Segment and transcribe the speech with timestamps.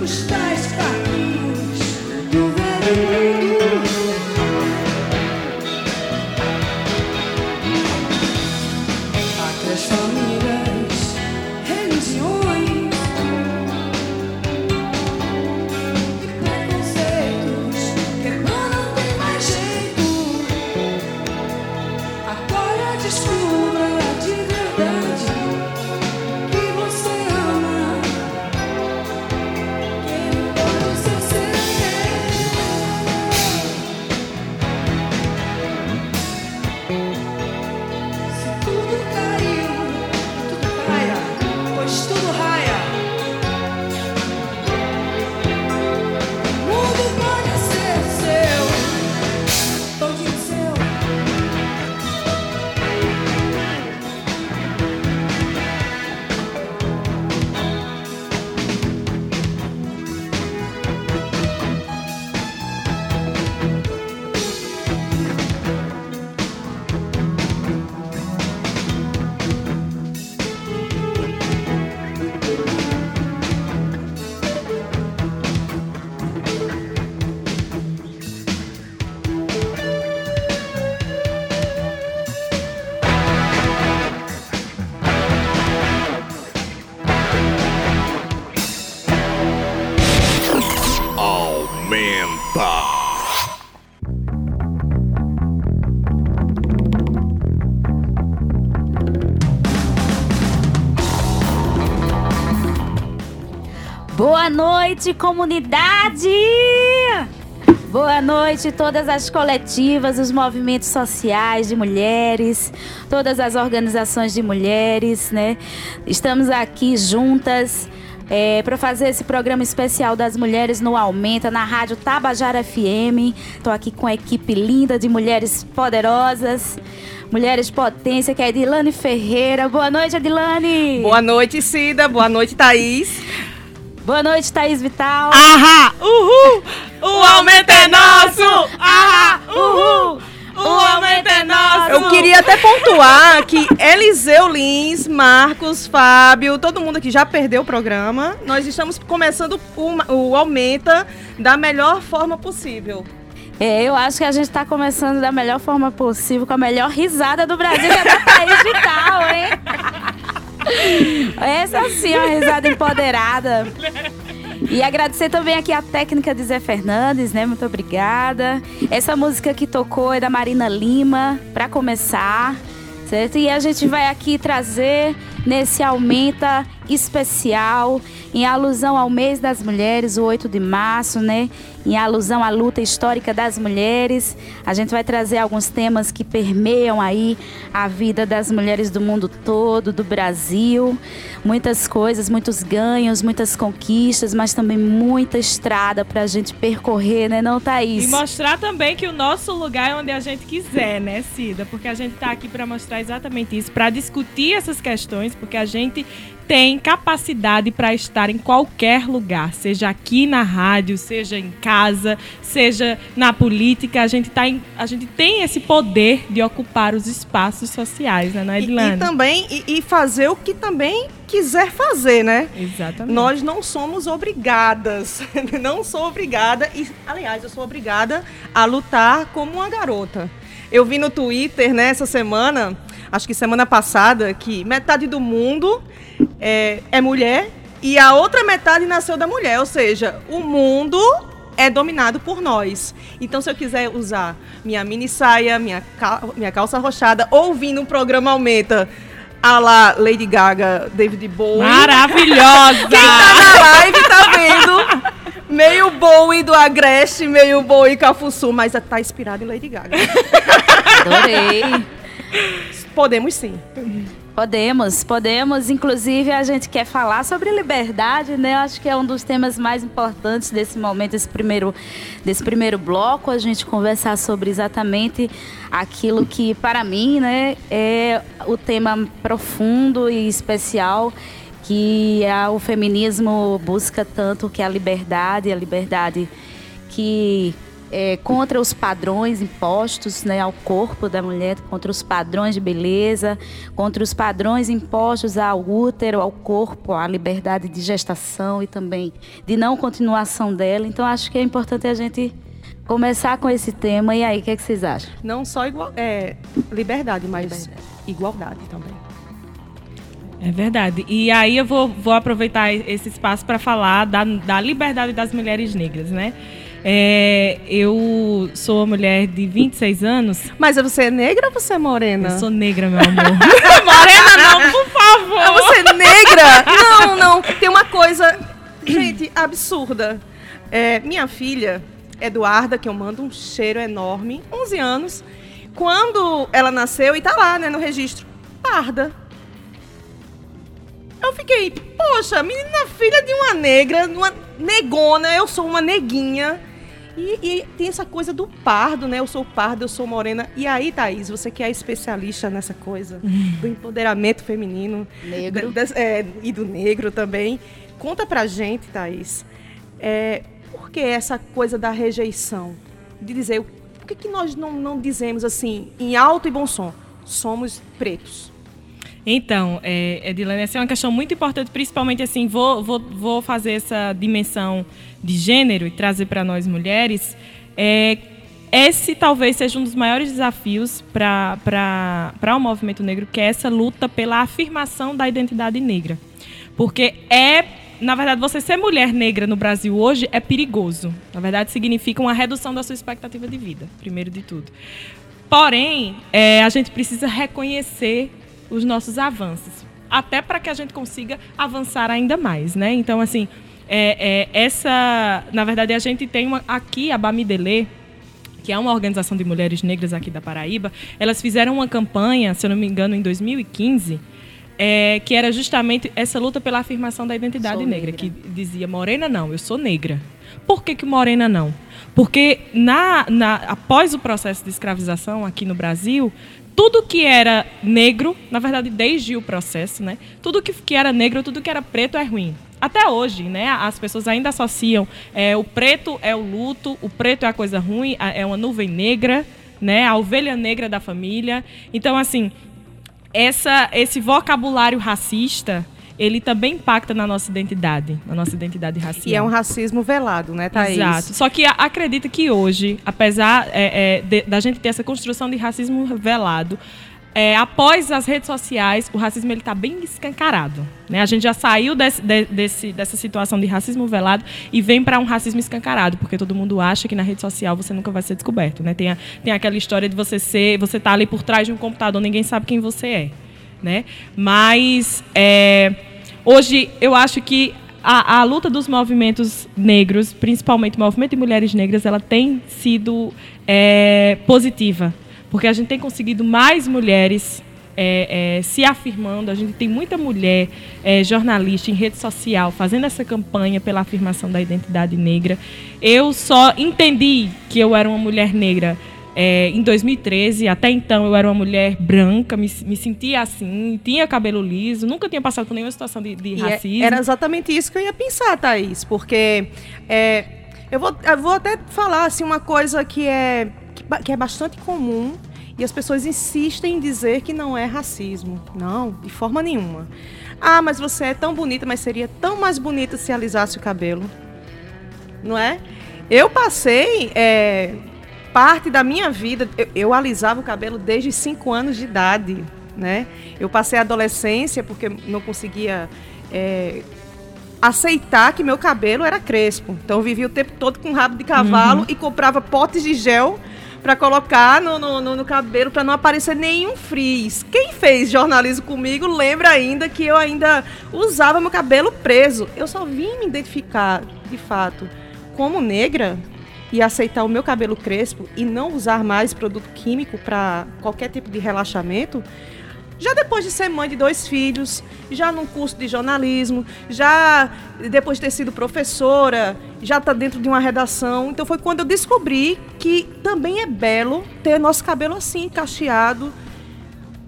[0.00, 0.49] was standing.
[104.50, 106.28] noite, comunidade!
[107.90, 112.72] Boa noite, todas as coletivas, os movimentos sociais de mulheres,
[113.08, 115.56] todas as organizações de mulheres, né?
[116.06, 117.88] Estamos aqui juntas
[118.28, 123.34] é, para fazer esse programa especial das mulheres no Aumenta, na Rádio Tabajara FM.
[123.56, 126.78] Estou aqui com a equipe linda de mulheres poderosas.
[127.30, 129.68] Mulheres Potência, que é Edilane Ferreira.
[129.68, 131.00] Boa noite, Edilane.
[131.02, 132.08] Boa noite, Cida.
[132.08, 133.19] Boa noite, Thaís.
[134.10, 135.30] Boa noite, Thaís Vital.
[135.32, 135.94] Ahá!
[136.00, 136.64] Uhul!
[137.00, 138.42] O aumento é nosso!
[138.76, 139.40] Ahá!
[139.48, 140.20] Uhul!
[140.56, 141.90] O aumento é nosso!
[141.92, 147.64] Eu queria até pontuar que Eliseu Lins, Marcos, Fábio, todo mundo aqui já perdeu o
[147.64, 148.36] programa.
[148.44, 151.06] Nós estamos começando o, o Aumenta
[151.38, 153.06] da melhor forma possível.
[153.60, 156.90] É, eu acho que a gente está começando da melhor forma possível, com a melhor
[156.90, 160.10] risada do Brasil, que é da Thaís Vital, hein?
[161.36, 163.66] Essa sim é uma risada empoderada.
[164.70, 167.46] E agradecer também aqui a técnica de Zé Fernandes, né?
[167.46, 168.62] Muito obrigada.
[168.90, 172.54] Essa música que tocou é da Marina Lima, para começar,
[173.08, 173.38] certo?
[173.38, 178.00] E a gente vai aqui trazer nesse Aumenta especial,
[178.34, 181.48] em alusão ao mês das mulheres, o 8 de março, né?
[181.86, 184.36] Em alusão à luta histórica das mulheres.
[184.66, 187.38] A gente vai trazer alguns temas que permeiam aí
[187.72, 190.98] a vida das mulheres do mundo todo, do Brasil.
[191.44, 197.40] Muitas coisas, muitos ganhos, muitas conquistas, mas também muita estrada para a gente percorrer, né,
[197.40, 198.04] não, Thaís?
[198.04, 201.64] E mostrar também que o nosso lugar é onde a gente quiser, né, Cida?
[201.64, 205.64] Porque a gente está aqui para mostrar exatamente isso, para discutir essas questões, porque a
[205.64, 206.04] gente
[206.50, 212.98] tem capacidade para estar em qualquer lugar, seja aqui na rádio, seja em casa, seja
[213.16, 214.02] na política.
[214.02, 218.58] A gente, tá em, a gente tem esse poder de ocupar os espaços sociais, né,
[218.58, 218.90] Edilane?
[218.90, 222.48] E, e também e, e fazer o que também quiser fazer, né?
[222.56, 223.14] Exatamente.
[223.14, 225.22] Nós não somos obrigadas.
[225.62, 226.68] não sou obrigada.
[226.74, 230.28] E, aliás, eu sou obrigada a lutar como uma garota.
[230.72, 232.76] Eu vi no Twitter, né, essa semana,
[233.10, 235.82] acho que semana passada, que metade do mundo
[236.40, 237.50] é, é mulher
[237.82, 239.58] e a outra metade nasceu da mulher.
[239.58, 241.00] Ou seja, o mundo
[241.56, 242.94] é dominado por nós.
[243.20, 247.72] Então, se eu quiser usar minha mini saia, minha, cal minha calça rochada, ou vir
[247.72, 248.88] no programa Aumenta,
[249.42, 251.62] a lá Lady Gaga, David Bowie.
[251.62, 252.88] Maravilhosa!
[252.88, 255.10] Quem tá na live tá vendo
[255.48, 259.96] meio Bowie do Agreste, meio Bowie Cafuçu, mas tá inspirado em Lady Gaga.
[261.00, 261.86] Adorei.
[262.94, 263.58] Podemos sim.
[264.34, 265.70] Podemos, podemos.
[265.70, 268.54] Inclusive, a gente quer falar sobre liberdade, né?
[268.54, 271.74] Eu acho que é um dos temas mais importantes desse momento, desse primeiro,
[272.24, 275.30] desse primeiro bloco, a gente conversar sobre exatamente
[275.70, 281.12] aquilo que, para mim, né, é o tema profundo e especial
[281.64, 282.22] que
[282.52, 286.28] o feminismo busca tanto, que é a liberdade, a liberdade
[286.88, 287.54] que
[287.90, 293.38] é, contra os padrões impostos né, ao corpo da mulher, contra os padrões de beleza,
[293.74, 299.12] contra os padrões impostos ao útero, ao corpo, à liberdade de gestação e também
[299.46, 300.86] de não continuação dela.
[300.86, 302.32] Então, acho que é importante a gente
[302.86, 304.14] começar com esse tema.
[304.14, 305.10] E aí, o que, é que vocês acham?
[305.22, 306.36] Não só igual, é,
[306.72, 307.82] liberdade, mas liberdade.
[308.06, 308.94] igualdade também.
[310.42, 311.04] É verdade.
[311.06, 315.74] E aí eu vou, vou aproveitar esse espaço para falar da, da liberdade das mulheres
[315.74, 316.32] negras, né?
[316.82, 320.38] É, eu sou uma mulher de 26 anos.
[320.58, 322.30] Mas você é negra ou você é morena?
[322.30, 323.24] Eu sou negra, meu amor.
[323.84, 325.62] morena não, por favor.
[325.62, 326.64] Você é negra?
[326.66, 327.42] Não, não.
[327.42, 328.38] Tem uma coisa,
[328.86, 330.20] gente, absurda.
[330.70, 331.82] É, minha filha,
[332.20, 335.24] Eduarda, que eu mando um cheiro enorme, 11 anos.
[335.74, 338.26] Quando ela nasceu, e tá lá, né, no registro,
[338.62, 339.12] parda.
[341.22, 346.60] Eu fiquei, poxa, menina filha de uma negra, uma negona, eu sou uma neguinha.
[347.16, 349.18] E, e, tem essa coisa do pardo, né?
[349.18, 350.48] Eu sou pardo, eu sou morena.
[350.56, 353.20] E aí, Thaís, você que é especialista nessa coisa
[353.60, 355.06] do empoderamento feminino.
[355.24, 355.72] Negro.
[355.94, 357.58] é, e do negro também.
[357.98, 359.44] Conta pra gente, Thaís,
[359.98, 362.74] é, por que essa coisa da rejeição?
[363.20, 366.94] De dizer, por que, que nós não, não dizemos assim, em alto e bom som,
[367.24, 368.50] somos pretos?
[369.24, 373.72] Então, é, Edilene, essa é uma questão muito importante, principalmente assim, vou, vou, vou fazer
[373.72, 374.84] essa dimensão
[375.22, 377.36] de gênero e trazer para nós mulheres.
[377.76, 378.16] É,
[378.72, 384.08] esse talvez seja um dos maiores desafios para o movimento negro, que é essa luta
[384.08, 386.18] pela afirmação da identidade negra.
[386.76, 387.64] Porque é,
[388.00, 391.12] na verdade, você ser mulher negra no Brasil hoje é perigoso.
[391.34, 394.72] Na verdade, significa uma redução da sua expectativa de vida, primeiro de tudo.
[395.48, 398.30] Porém, é, a gente precisa reconhecer
[398.70, 402.92] os nossos avanços, até para que a gente consiga avançar ainda mais, né?
[402.92, 403.48] Então, assim,
[403.88, 407.88] é, é, essa, na verdade, a gente tem uma, aqui a Bamidele,
[408.62, 412.64] que é uma organização de mulheres negras aqui da Paraíba, elas fizeram uma campanha, se
[412.64, 414.20] eu não me engano, em 2015,
[414.78, 418.12] é, que era justamente essa luta pela afirmação da identidade negra, negra.
[418.12, 420.20] que dizia morena não, eu sou negra.
[420.66, 421.74] Por que, que morena não?
[422.14, 426.32] Porque na, na, após o processo de escravização aqui no Brasil,
[426.80, 430.16] tudo que era negro, na verdade, desde o processo, né?
[430.40, 432.56] Tudo que, que era negro, tudo que era preto é ruim.
[432.80, 433.68] Até hoje, né?
[433.68, 437.78] As pessoas ainda associam é, o preto é o luto, o preto é a coisa
[437.78, 439.44] ruim, é uma nuvem negra,
[439.78, 440.06] né?
[440.06, 441.62] A ovelha negra da família.
[441.92, 442.50] Então, assim,
[443.34, 445.84] essa, esse vocabulário racista,
[446.20, 449.24] ele também impacta na nossa identidade, na nossa identidade racial.
[449.26, 450.98] E é um racismo velado, né, Thaís?
[450.98, 451.32] Exato.
[451.34, 455.56] Só que acredita que hoje, apesar é, é, de- da gente ter essa construção de
[455.56, 456.78] racismo velado,
[457.34, 460.86] é, após as redes sociais, o racismo está bem escancarado.
[461.08, 461.22] Né?
[461.22, 465.18] A gente já saiu desse- de- desse- dessa situação de racismo velado e vem para
[465.18, 468.34] um racismo escancarado, porque todo mundo acha que na rede social você nunca vai ser
[468.34, 468.82] descoberto.
[468.82, 468.92] Né?
[468.94, 471.76] Tem, a- tem aquela história de você ser, você tá ali por trás de um
[471.78, 473.30] computador, ninguém sabe quem você é.
[473.82, 474.04] Né?
[474.36, 475.94] Mas é,
[476.44, 481.74] hoje eu acho que a, a luta dos movimentos negros, principalmente o movimento de mulheres
[481.74, 483.32] negras, ela tem sido
[483.66, 485.14] é, positiva,
[485.50, 487.62] porque a gente tem conseguido mais mulheres
[487.96, 489.50] é, é, se afirmando.
[489.50, 490.68] A gente tem muita mulher
[491.04, 495.58] é, jornalista em rede social fazendo essa campanha pela afirmação da identidade negra.
[496.00, 498.96] Eu só entendi que eu era uma mulher negra
[499.34, 504.26] é, em 2013, até então eu era uma mulher branca, me, me sentia assim, tinha
[504.26, 507.04] cabelo liso, nunca tinha passado por nenhuma situação de, de é- racismo.
[507.04, 509.68] era exatamente isso que eu ia pensar, Thaís, porque
[510.08, 510.44] é,
[510.90, 514.76] eu, vou, eu vou até falar assim, uma coisa que é, que, que é bastante
[514.78, 515.34] comum
[515.78, 518.60] e as pessoas insistem em dizer que não é racismo.
[518.74, 520.06] Não, de forma nenhuma.
[520.60, 524.30] Ah, mas você é tão bonita, mas seria tão mais bonita se alisasse o cabelo.
[525.42, 525.80] Não é?
[526.30, 527.94] Eu passei é,
[528.52, 532.64] parte da minha vida, eu, eu alisava o cabelo desde 5 anos de idade,
[532.96, 533.26] né?
[533.58, 536.08] Eu passei a adolescência porque não conseguia
[536.52, 537.02] é,
[537.80, 539.96] aceitar que meu cabelo era crespo.
[540.04, 543.58] Então eu vivia o tempo todo com rabo de cavalo e comprava potes de gel
[544.02, 547.62] para colocar no, no, no- no cabelo para não aparecer nenhum frizz.
[547.70, 552.68] Quem fez jornalismo comigo lembra ainda que eu ainda usava meu cabelo preso.
[552.76, 555.08] Eu só vim me identificar, de fato,
[555.54, 556.38] como negra
[556.92, 561.50] e aceitar o meu cabelo crespo e não usar mais produto químico para qualquer tipo
[561.50, 562.42] de relaxamento,
[563.20, 567.70] já depois de ser mãe de dois filhos, já num curso de jornalismo, já
[568.10, 571.50] depois de ter sido professora, já está dentro de uma redação.
[571.50, 576.50] Então foi quando eu descobri que também é belo ter nosso cabelo assim, cacheado,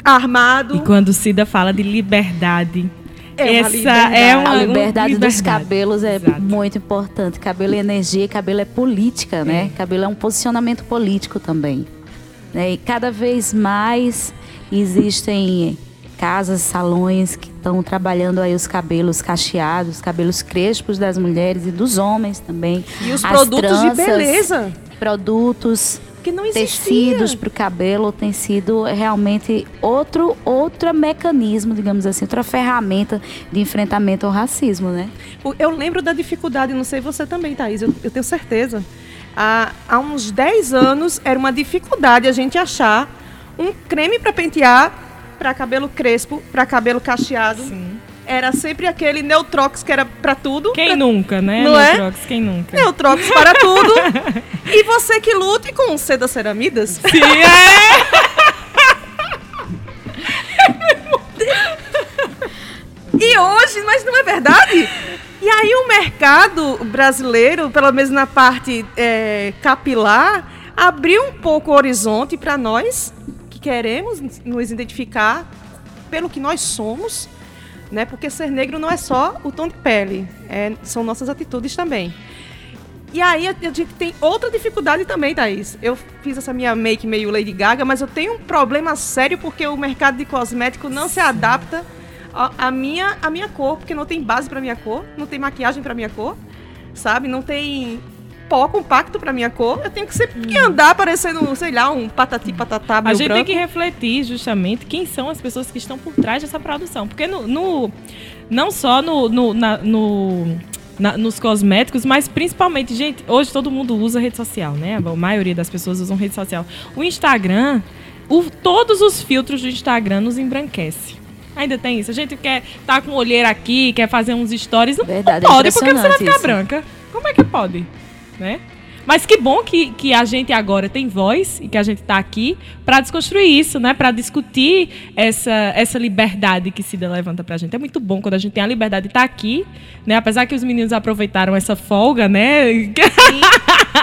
[0.04, 0.76] armado.
[0.76, 2.90] E quando Cida fala de liberdade,
[3.36, 4.14] É uma essa liberdade.
[4.16, 5.42] é uma A liberdade, dos liberdade.
[5.64, 6.40] cabelos é Exato.
[6.40, 7.38] muito importante.
[7.40, 9.70] Cabelo é energia, cabelo é política, né?
[9.76, 11.86] Cabelo é um posicionamento político também.
[12.52, 12.72] Né?
[12.72, 14.32] E cada vez mais
[14.70, 15.76] existem
[16.18, 21.98] casas, salões que estão trabalhando aí os cabelos cacheados, cabelos crespos das mulheres e dos
[21.98, 22.84] homens também.
[23.00, 24.72] E os As produtos de tranças, beleza.
[25.00, 26.66] Produtos Que não existia.
[26.66, 33.60] tecidos para o cabelo tem sido realmente outro outro mecanismo, digamos assim, outra ferramenta de
[33.60, 35.10] enfrentamento ao racismo, né?
[35.58, 38.84] Eu lembro da dificuldade, não sei você também, Thaís, eu, eu tenho certeza.
[39.36, 43.08] Há, há uns 10 anos era uma dificuldade a gente achar
[43.58, 44.92] um creme para pentear
[45.38, 47.62] para cabelo crespo, para cabelo cacheado.
[48.24, 50.72] Era sempre aquele Neutrox que era para tudo.
[50.72, 51.64] Quem pra- nunca, né?
[51.64, 51.94] Não é?
[51.94, 52.76] Neutrox, quem nunca?
[52.76, 53.92] Neutrox para tudo.
[54.66, 57.00] e você que lute com seda ceramidas.
[57.10, 58.32] Sim, é.
[63.24, 64.88] E hoje, mas não é verdade?
[65.40, 71.74] E aí o mercado brasileiro, pelo menos na parte é, capilar, abriu um pouco o
[71.74, 73.12] horizonte para nós
[73.50, 75.48] que queremos nos identificar
[76.10, 77.28] pelo que nós somos,
[77.92, 78.04] né?
[78.06, 82.12] Porque ser negro não é só o tom de pele, é- são nossas atitudes também.
[83.12, 85.76] E aí a gente tem outra dificuldade também, Thaís.
[85.82, 89.66] Eu fiz essa minha make meio Lady Gaga, mas eu tenho um problema sério porque
[89.66, 91.84] o mercado de cosmético não se adapta
[92.32, 95.38] à à minha, à minha cor, porque não tem base para minha cor, não tem
[95.38, 96.34] maquiagem para minha cor,
[96.94, 97.28] sabe?
[97.28, 98.00] Não tem
[98.52, 99.80] pó compacto para minha cor.
[99.82, 103.44] Eu tenho que sempre que andar parecendo, sei lá, um patati patatá A gente branco.
[103.46, 107.08] tem que refletir justamente quem são as pessoas que estão por trás dessa produção.
[107.08, 107.90] Porque no, no-
[108.50, 110.54] não só no, no- na- no-
[110.98, 114.96] na- nos cosméticos, mas principalmente, gente, hoje todo mundo usa rede social, né?
[115.02, 116.66] A maioria das pessoas usam rede social.
[116.94, 117.80] O Instagram,
[118.28, 121.16] o- todos os filtros do Instagram nos embranquece.
[121.56, 122.10] Ainda tem isso.
[122.10, 124.98] A gente quer tá com olheira aqui, quer fazer uns stories.
[124.98, 126.42] Não, Verdade, não é pode, porque você vai ficar isso.
[126.42, 126.84] branca.
[127.10, 127.86] Como é que pode?
[128.42, 128.58] Né?
[129.06, 132.18] Mas que bom que, que a gente agora tem voz e que a gente está
[132.18, 133.94] aqui para desconstruir isso, né?
[133.94, 137.74] Para discutir essa, essa liberdade que Cida levanta para a gente.
[137.74, 139.66] É muito bom quando a gente tem a liberdade de estar aqui,
[140.06, 140.16] né?
[140.16, 142.92] Apesar que os meninos aproveitaram essa folga, né?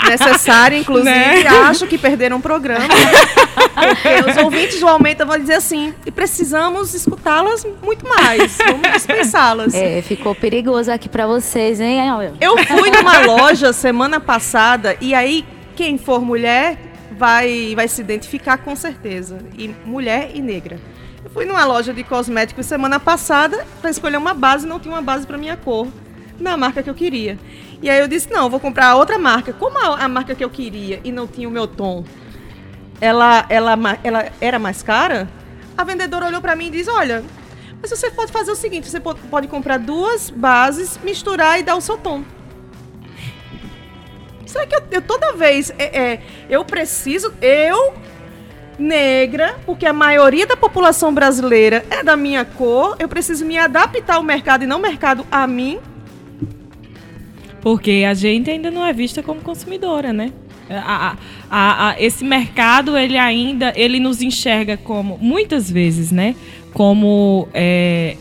[0.09, 1.47] Necessário, inclusive, Né?
[1.47, 2.87] acho que perderam o programa.
[3.73, 8.57] Porque os ouvintes do Aumenta vão dizer assim, e precisamos escutá-las muito mais.
[8.57, 9.73] Vamos dispensá-las.
[9.73, 11.99] É, ficou perigoso aqui pra vocês, hein?
[12.41, 16.77] Eu fui numa loja semana passada e aí quem for mulher
[17.11, 19.39] vai, vai se identificar com certeza.
[19.57, 20.79] E mulher e negra.
[21.23, 25.01] Eu fui numa loja de cosméticos semana passada para escolher uma base, não tinha uma
[25.01, 25.87] base para minha cor,
[26.39, 27.37] na marca que eu queria.
[27.81, 29.51] E aí eu disse: "Não, vou comprar outra marca.
[29.53, 32.03] Como a, a marca que eu queria e não tinha o meu tom,
[33.01, 35.29] ela ela ela era mais cara?"
[35.77, 37.23] A vendedora olhou para mim e disse: "Olha,
[37.81, 41.75] mas você pode fazer o seguinte, você po- pode comprar duas bases, misturar e dar
[41.75, 42.23] o seu tom."
[44.49, 47.93] Será que eu, eu toda vez é, é, eu preciso, eu,
[48.79, 54.15] negra, porque a maioria da população brasileira é da minha cor, eu preciso me adaptar
[54.15, 55.77] ao mercado e não mercado a mim?
[57.61, 60.31] Porque a gente ainda não é vista como consumidora, né?
[60.69, 61.15] A-
[61.49, 66.35] a- a- esse mercado, ele ainda, ele nos enxerga como, muitas vezes, né?
[66.73, 68.15] Como, é,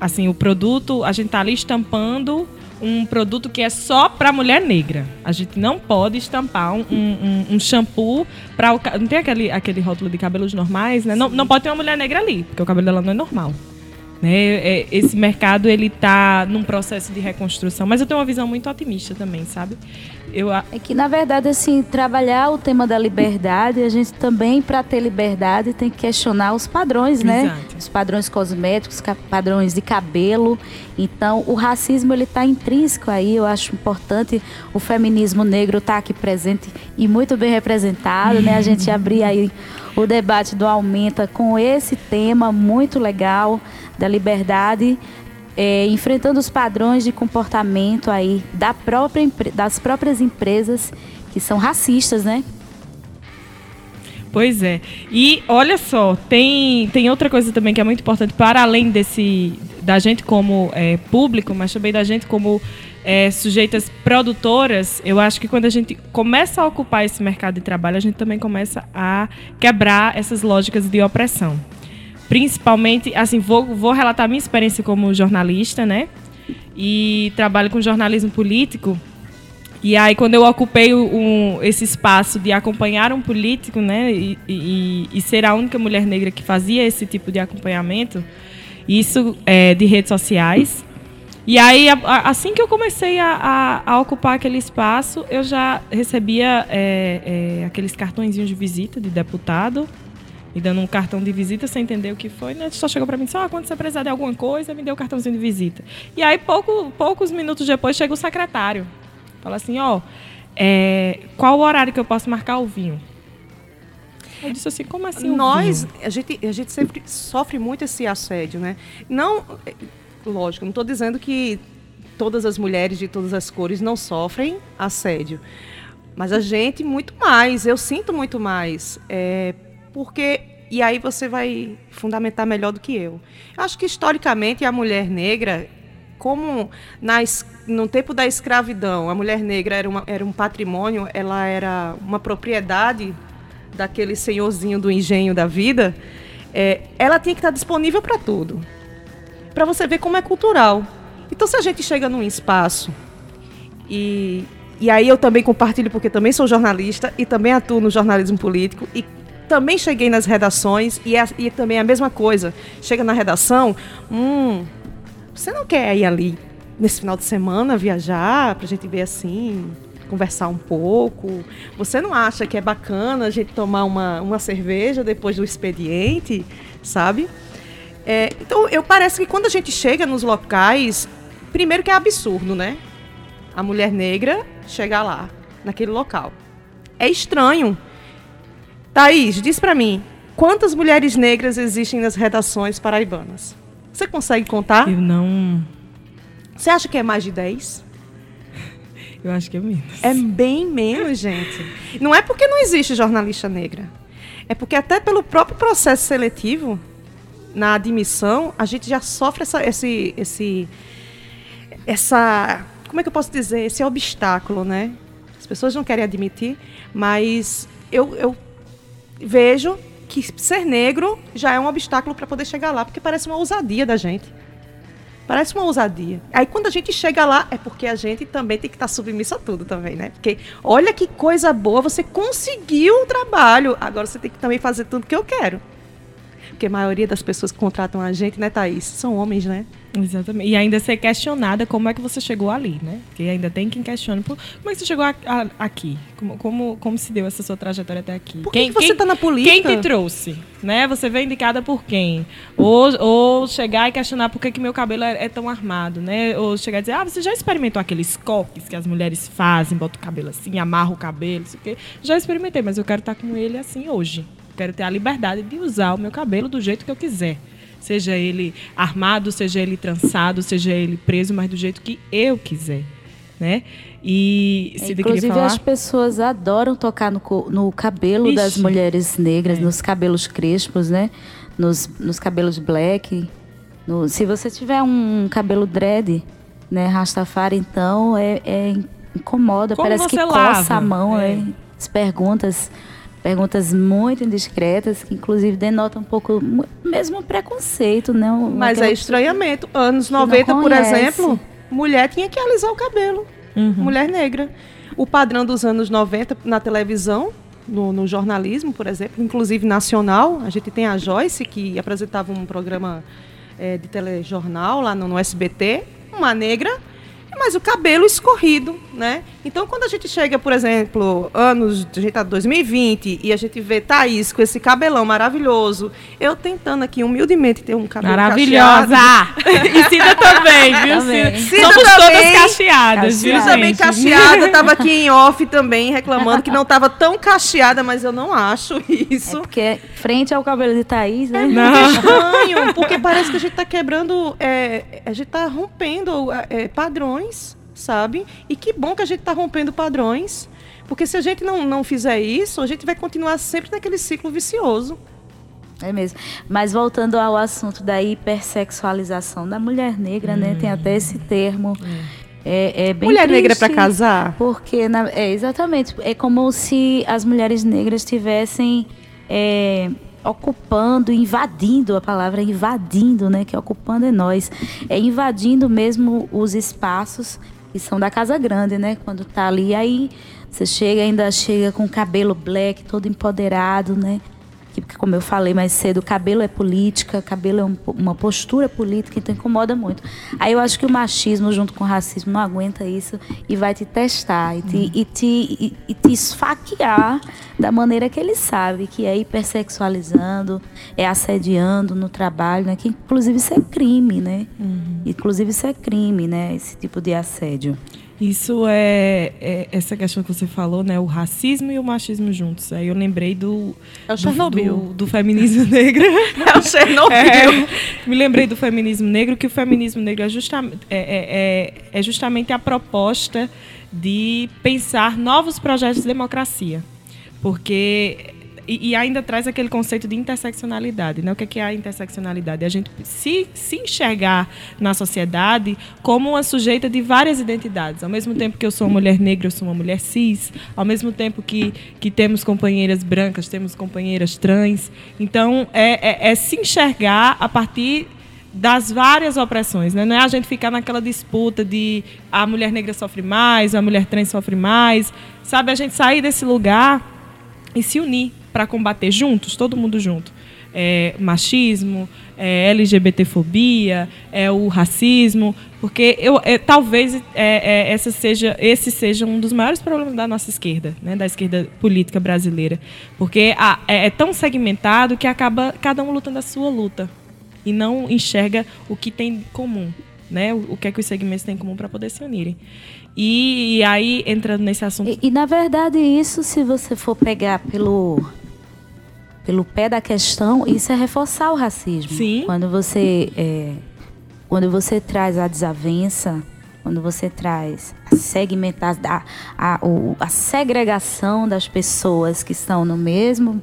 [0.00, 2.48] assim, o produto, a gente tá ali estampando
[2.80, 5.04] um produto que é só para mulher negra.
[5.24, 8.80] A gente não pode estampar um, um, um shampoo para o...
[8.98, 11.14] Não tem aquele, aquele rótulo de cabelos normais, né?
[11.14, 13.52] Não, não pode ter uma mulher negra ali, porque o cabelo dela não é normal.
[14.20, 14.30] Né?
[14.32, 18.68] É, Esse mercado ele está num processo de reconstrução, mas eu tenho uma visão muito
[18.68, 19.76] otimista também, sabe?
[20.32, 24.82] Eu, É que, na verdade, assim, trabalhar o tema da liberdade, a gente também, para
[24.82, 27.44] ter liberdade, tem que questionar os padrões, né?
[27.44, 27.76] Exato.
[27.78, 30.58] Os padrões cosméticos, padrões de cabelo.
[30.96, 33.36] Então, o racismo, ele está intrínseco aí.
[33.36, 34.40] Eu acho importante
[34.72, 38.56] o feminismo negro estar aqui presente e muito bem representado, né?
[38.56, 39.50] A gente abrir aí
[39.96, 43.60] o debate do Aumenta com esse tema muito legal
[43.98, 44.98] da liberdade
[45.56, 50.92] é, enfrentando os padrões de comportamento aí da própria, das próprias empresas
[51.32, 52.42] que são racistas, né?
[54.32, 54.80] Pois é.
[55.10, 59.58] E olha só, tem, tem outra coisa também que é muito importante, para além desse
[59.82, 62.60] da gente como é, público, mas também da gente como
[63.04, 67.60] é, sujeitas produtoras, eu acho que quando a gente começa a ocupar esse mercado de
[67.60, 71.58] trabalho, a gente também começa a quebrar essas lógicas de opressão.
[72.30, 76.06] Principalmente, assim, vou, vou relatar minha experiência como jornalista, né?
[76.76, 78.96] E trabalho com jornalismo político.
[79.82, 85.08] E aí, quando eu ocupei um, esse espaço de acompanhar um político, né, e, e-
[85.12, 88.22] e ser a única mulher negra que fazia esse tipo de acompanhamento,
[88.86, 90.84] isso é, de redes sociais.
[91.46, 93.32] E aí, a- a- assim que eu comecei a,
[93.86, 99.08] a- a ocupar aquele espaço, eu já recebia é, é, aqueles cartõezinhos de visita de
[99.10, 99.88] deputado,
[100.54, 102.70] me dando um cartão de visita sem entender o que foi, né?
[102.70, 104.90] Só chegou para mim e disse, ó, quando você precisar de alguma coisa, me dê
[104.90, 105.84] o cartãozinho de visita.
[106.16, 108.86] E aí, pouco, poucos minutos depois, chega o secretário.
[109.40, 110.00] Fala assim, ó,
[110.56, 113.00] é, qual o horário que eu posso marcar o vinho?
[114.42, 116.06] Eu disse assim, como assim Nós, vinho?
[116.06, 118.76] a gente, a gente sempre sofre muito esse assédio, né?
[119.08, 119.74] Não, é,
[120.24, 121.60] lógico, não estou dizendo que
[122.16, 125.40] todas as mulheres de todas as cores não sofrem assédio,
[126.16, 127.66] mas a gente muito mais.
[127.66, 129.54] Eu sinto muito mais, é,
[129.92, 133.20] porque e aí você vai fundamentar melhor do que eu.
[133.56, 135.66] Eu acho que historicamente a mulher negra
[136.16, 137.16] como na
[137.66, 142.20] no tempo da escravidão, a mulher negra era, uma- era um patrimônio, ela era uma
[142.20, 143.14] propriedade
[143.74, 145.94] daquele senhorzinho do engenho da vida,
[146.52, 148.60] é, ela tinha que estar disponível para tudo.
[149.54, 150.84] Para você ver como é cultural.
[151.32, 152.92] Então, se a gente chega num espaço
[153.88, 154.44] e,
[154.80, 158.86] e aí eu também compartilho, porque também sou jornalista e também atuo no jornalismo político
[158.94, 159.04] e
[159.50, 162.54] também cheguei nas redações e, é, e também é a mesma coisa.
[162.80, 163.74] Chega na redação,
[164.08, 164.64] hum,
[165.34, 166.38] você não quer ir ali
[166.78, 169.72] nesse final de semana viajar pra gente ver assim,
[170.08, 171.44] conversar um pouco?
[171.76, 176.46] Você não acha que é bacana a gente tomar uma, uma cerveja depois do expediente,
[176.80, 177.28] sabe?
[178.06, 181.08] É, então, eu parece que quando a gente chega nos locais,
[181.50, 182.78] primeiro que é absurdo, né?
[183.56, 185.28] A mulher negra chegar lá,
[185.64, 186.32] naquele local.
[187.00, 187.76] É estranho.
[188.92, 190.02] Thaís, diz pra mim,
[190.36, 193.54] quantas mulheres negras existem nas redações paraibanas?
[193.92, 194.88] Você consegue contar?
[194.88, 195.64] Eu não...
[196.56, 197.84] Você acha que é mais de 10?
[199.22, 200.02] Eu acho que é menos.
[200.02, 201.64] É bem menos, gente.
[202.00, 203.88] Não é porque não existe jornalista negra.
[204.48, 206.78] É porque até pelo próprio processo seletivo,
[207.54, 210.68] na admissão, a gente já sofre essa, esse, esse,
[211.86, 214.92] essa, como é que eu posso dizer, esse obstáculo, né?
[215.38, 216.56] As pessoas não querem admitir,
[216.92, 218.36] mas eu, eu
[219.20, 219.78] vejo
[220.08, 223.86] que ser negro já é um obstáculo para poder chegar lá, porque parece uma ousadia
[223.86, 224.32] da gente.
[225.26, 226.20] Parece uma ousadia.
[226.32, 229.36] Aí quando a gente chega lá, é porque a gente também tem que estar submisso
[229.36, 230.10] a tudo também, né?
[230.10, 233.76] Porque olha que coisa boa, você conseguiu o trabalho.
[233.80, 235.62] Agora você tem que também fazer tudo que eu quero.
[236.60, 238.84] Porque a maioria das pessoas que contratam a gente, né, Thaís?
[238.84, 239.64] São homens, né?
[239.98, 240.50] Exatamente.
[240.50, 243.00] E ainda ser questionada como é que você chegou ali, né?
[243.08, 244.22] Porque ainda tem quem questione.
[244.22, 245.96] Como é que você chegou a- a- aqui?
[246.18, 248.36] Como, como, como se deu essa sua trajetória até aqui?
[248.42, 249.54] Por que que você tá na política?
[249.54, 250.36] Quem te trouxe?
[250.62, 250.86] Né?
[250.86, 252.26] Você veio indicada por quem?
[252.58, 256.38] Ou, ou chegar e questionar por que, que meu cabelo é, é tão armado, né?
[256.38, 259.98] Ou chegar e dizer, ah, você já experimentou aqueles coques que as mulheres fazem, bota
[259.98, 261.76] o cabelo assim, amarra o cabelo, não sei o quê.
[262.02, 264.26] Já experimentei, mas eu quero estar com ele assim hoje.
[264.60, 267.38] Quero ter a liberdade de usar o meu cabelo do jeito que eu quiser.
[267.80, 272.82] Seja ele armado, seja ele trançado, seja ele preso, mas do jeito que eu quiser,
[273.40, 273.62] né?
[274.04, 275.46] E Cida queria Inclusive, falar.
[275.46, 278.36] as pessoas adoram tocar no, no cabelo Ixi.
[278.36, 279.62] das mulheres negras, É.
[279.62, 281.08] nos cabelos crespos, né?
[281.56, 283.26] Nos, nos cabelos black.
[283.86, 286.22] No- se você tiver um cabelo dread,
[286.70, 288.74] né, Rastafari, então é, é
[289.16, 289.74] incomoda.
[289.74, 290.74] Como Parece que você coça lava?
[290.74, 291.36] a mão, É.
[291.36, 291.48] né?
[291.78, 292.70] As perguntas,
[293.22, 296.40] perguntas muito indiscretas, que inclusive denotam um pouco,
[296.84, 298.30] mesmo preconceito, né?
[298.32, 299.68] Um- Mas é estranhamento.
[299.74, 303.26] Anos não 90, por exemplo, mulher tinha que alisar o cabelo.
[303.54, 303.74] Uhum.
[303.76, 304.48] Mulher negra.
[304.96, 307.30] O padrão dos anos 90 na televisão,
[307.66, 312.44] no, no jornalismo, por exemplo, inclusive nacional, a gente tem a Joyce, que apresentava um
[312.44, 313.02] programa
[313.58, 315.84] eh, de telejornal lá no, no SBT,
[316.16, 316.78] uma negra,
[317.38, 319.22] mas o cabelo escorrido, né?
[319.44, 323.60] Então, quando a gente chega, por exemplo, anos, a gente tá 2020, e a gente
[323.60, 325.90] vê Thaís com esse cabelão maravilhoso,
[326.20, 328.88] eu tentando aqui humildemente ter um cabelo Maravilhosa!
[328.96, 329.40] cacheado.
[329.78, 331.24] e Cida também, viu, Também.
[331.36, 331.38] Cida?
[331.56, 332.32] Cida Somos também.
[332.32, 333.78] todas cacheadas, viu, Cida também gente?
[333.78, 338.32] cacheada, tava aqui em off também, reclamando que não tava tão cacheada, mas eu não
[338.34, 338.82] acho É
[339.14, 339.38] isso.
[339.38, 341.46] porque frente ao cabelo de Thaís, né?
[341.46, 341.90] Não.
[341.90, 347.19] estranho, porque parece que a gente tá quebrando, é, a gente tá rompendo é, padrões,
[347.74, 348.26] sabe?
[348.48, 350.48] E que bom que a gente tá rompendo padrões,
[350.86, 354.30] porque se a gente não, não fizer isso, a gente vai continuar sempre naquele ciclo
[354.30, 354.98] vicioso.
[355.82, 356.18] É mesmo.
[356.48, 360.54] Mas voltando ao assunto da hipersexualização da mulher negra, né?
[360.60, 361.74] Tem até esse termo.
[362.44, 364.34] É, é bem Mulher negra para triste, casar?
[364.36, 368.86] Porque, na- é, exatamente, é como se as mulheres negras estivessem
[369.28, 369.90] é,
[370.24, 373.44] ocupando, invadindo, a palavra é invadindo, né?
[373.44, 374.50] Que ocupando é nós.
[374.88, 377.38] É invadindo mesmo os espaços
[377.72, 378.96] que são da Casa Grande, né?
[379.04, 380.10] Quando tá ali, aí
[380.50, 384.20] você chega, ainda chega com o cabelo black, todo empoderado, né?
[384.72, 388.68] Que, porque, como eu falei mais cedo, cabelo é política, cabelo é um- uma postura
[388.68, 390.02] política, então incomoda muito.
[390.38, 393.74] Aí eu acho que o machismo, junto com o racismo, não aguenta isso e vai
[393.74, 397.20] te testar e te, e te, e- e te esfaquear
[397.58, 400.60] da maneira que ele sabe, que é hipersexualizando,
[400.96, 402.76] é assediando no trabalho, né?
[402.76, 404.46] Que inclusive isso é crime, né?
[405.04, 406.54] Inclusive isso é crime, né?
[406.54, 407.76] Esse tipo de assédio.
[408.20, 411.00] Isso é, é essa questão que você falou, né?
[411.00, 412.70] O racismo e o machismo juntos.
[412.70, 413.74] Aí eu lembrei do
[414.06, 414.76] É o do, Chernobyl.
[414.76, 416.04] do, do feminismo negro.
[416.04, 417.16] É o Chernobyl.
[417.16, 417.66] É,
[418.06, 422.02] me lembrei do feminismo negro, que o feminismo negro é, justa, é, é- é- é
[422.02, 423.48] justamente a proposta
[423.90, 426.84] de pensar novos projetos de democracia.
[427.40, 428.18] Porque.
[428.66, 431.22] E, e ainda traz aquele conceito de interseccionalidade.
[431.22, 431.32] Né?
[431.32, 432.64] O que é, que é a interseccionalidade?
[432.64, 434.48] A gente se, se enxergar
[434.80, 438.02] na sociedade como uma sujeita de várias identidades.
[438.02, 440.52] Ao mesmo tempo que eu sou uma mulher negra, eu sou uma mulher cis.
[440.76, 444.90] Ao mesmo tempo que, que temos companheiras brancas, temos companheiras trans.
[445.18, 448.06] Então, é, é- é se enxergar a partir
[448.52, 450.04] das várias opressões, né?
[450.04, 454.06] Não é a gente ficar naquela disputa de a mulher negra sofre mais, a mulher
[454.06, 455.70] trans sofre mais, sabe?
[455.70, 457.00] A gente sair desse lugar
[457.74, 460.32] e se unir para combater juntos, todo mundo junto.
[460.72, 462.08] É, machismo,
[462.38, 469.26] é, LGBTfobia, é o racismo, porque eu, é, talvez é, é, essa seja, esse seja
[469.26, 472.78] um dos maiores problemas da nossa esquerda, né, da esquerda política brasileira,
[473.18, 477.10] porque a- é, é tão segmentado que acaba cada um lutando a sua luta
[477.66, 479.90] e não enxerga o que tem em comum,
[480.30, 482.56] né, o, o que é que os segmentos têm em comum para poder se unirem.
[483.16, 487.58] E, e aí entrando nesse assunto E, e, na verdade, isso, se você for pegar
[487.58, 488.22] pelo,
[489.44, 492.12] pelo pé da questão, isso é reforçar o racismo.
[492.12, 492.42] Sim.
[492.46, 493.74] Quando você, é,
[494.48, 496.42] quando você traz a desavença,
[496.82, 499.24] quando você traz a segmentação, a,
[499.56, 499.80] a,
[500.18, 503.62] a segregação das pessoas que estão no mesmo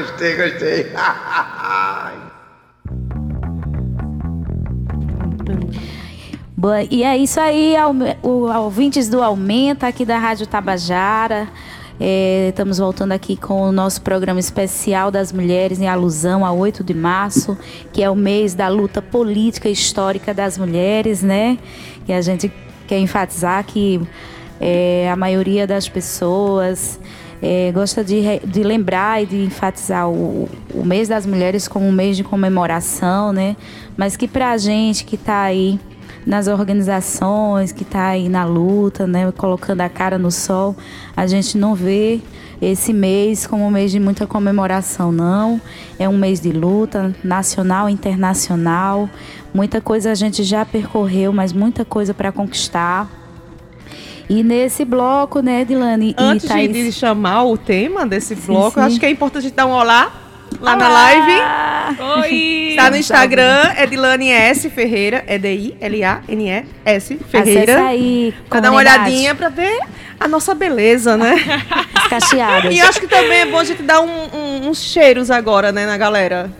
[0.00, 0.92] Gostei, gostei.
[6.90, 7.74] E é isso aí,
[8.22, 11.48] o- ouvintes do Aumenta aqui da Rádio Tabajara.
[12.00, 16.84] É, estamos voltando aqui com o nosso programa especial das mulheres em alusão a 8
[16.84, 17.58] de março,
[17.92, 21.58] que é o mês da luta política e histórica das mulheres, né?
[22.06, 22.52] E a gente
[22.86, 24.00] quer enfatizar que
[24.60, 26.98] é, a maioria das pessoas
[27.42, 31.92] é, gosta de, de lembrar e de enfatizar o, o mês das mulheres como um
[31.92, 33.56] mês de comemoração, né?
[33.96, 35.78] Mas que pra gente que tá aí
[36.26, 40.76] nas organizações, que está aí na luta, né, colocando a cara no sol,
[41.16, 42.20] a gente não vê
[42.60, 45.60] esse mês como um mês de muita comemoração, não.
[45.98, 49.08] É um mês de luta nacional, internacional.
[49.54, 53.08] Muita coisa a gente já percorreu, mas muita coisa para conquistar.
[54.28, 56.72] E nesse bloco, né, Dilane Antes e de, Thaís...
[56.86, 58.80] de chamar o tema desse bloco, sim.
[58.80, 60.12] eu acho que é importante a gente dar um olá
[60.60, 61.02] lá na Olá!
[61.02, 62.22] live.
[62.22, 62.66] Oi!
[62.70, 67.86] Está no Instagram, é Dilane S Ferreira, é D-I-L-A-N-E-S Ferreira.
[67.86, 69.78] Aí, Pra dar uma olhadinha pra ver
[70.20, 71.34] a nossa beleza, né?
[71.94, 72.74] As cacheadas.
[72.74, 75.86] e acho que também é bom a gente dar um- um- uns cheiros agora, né,
[75.86, 76.50] na galera.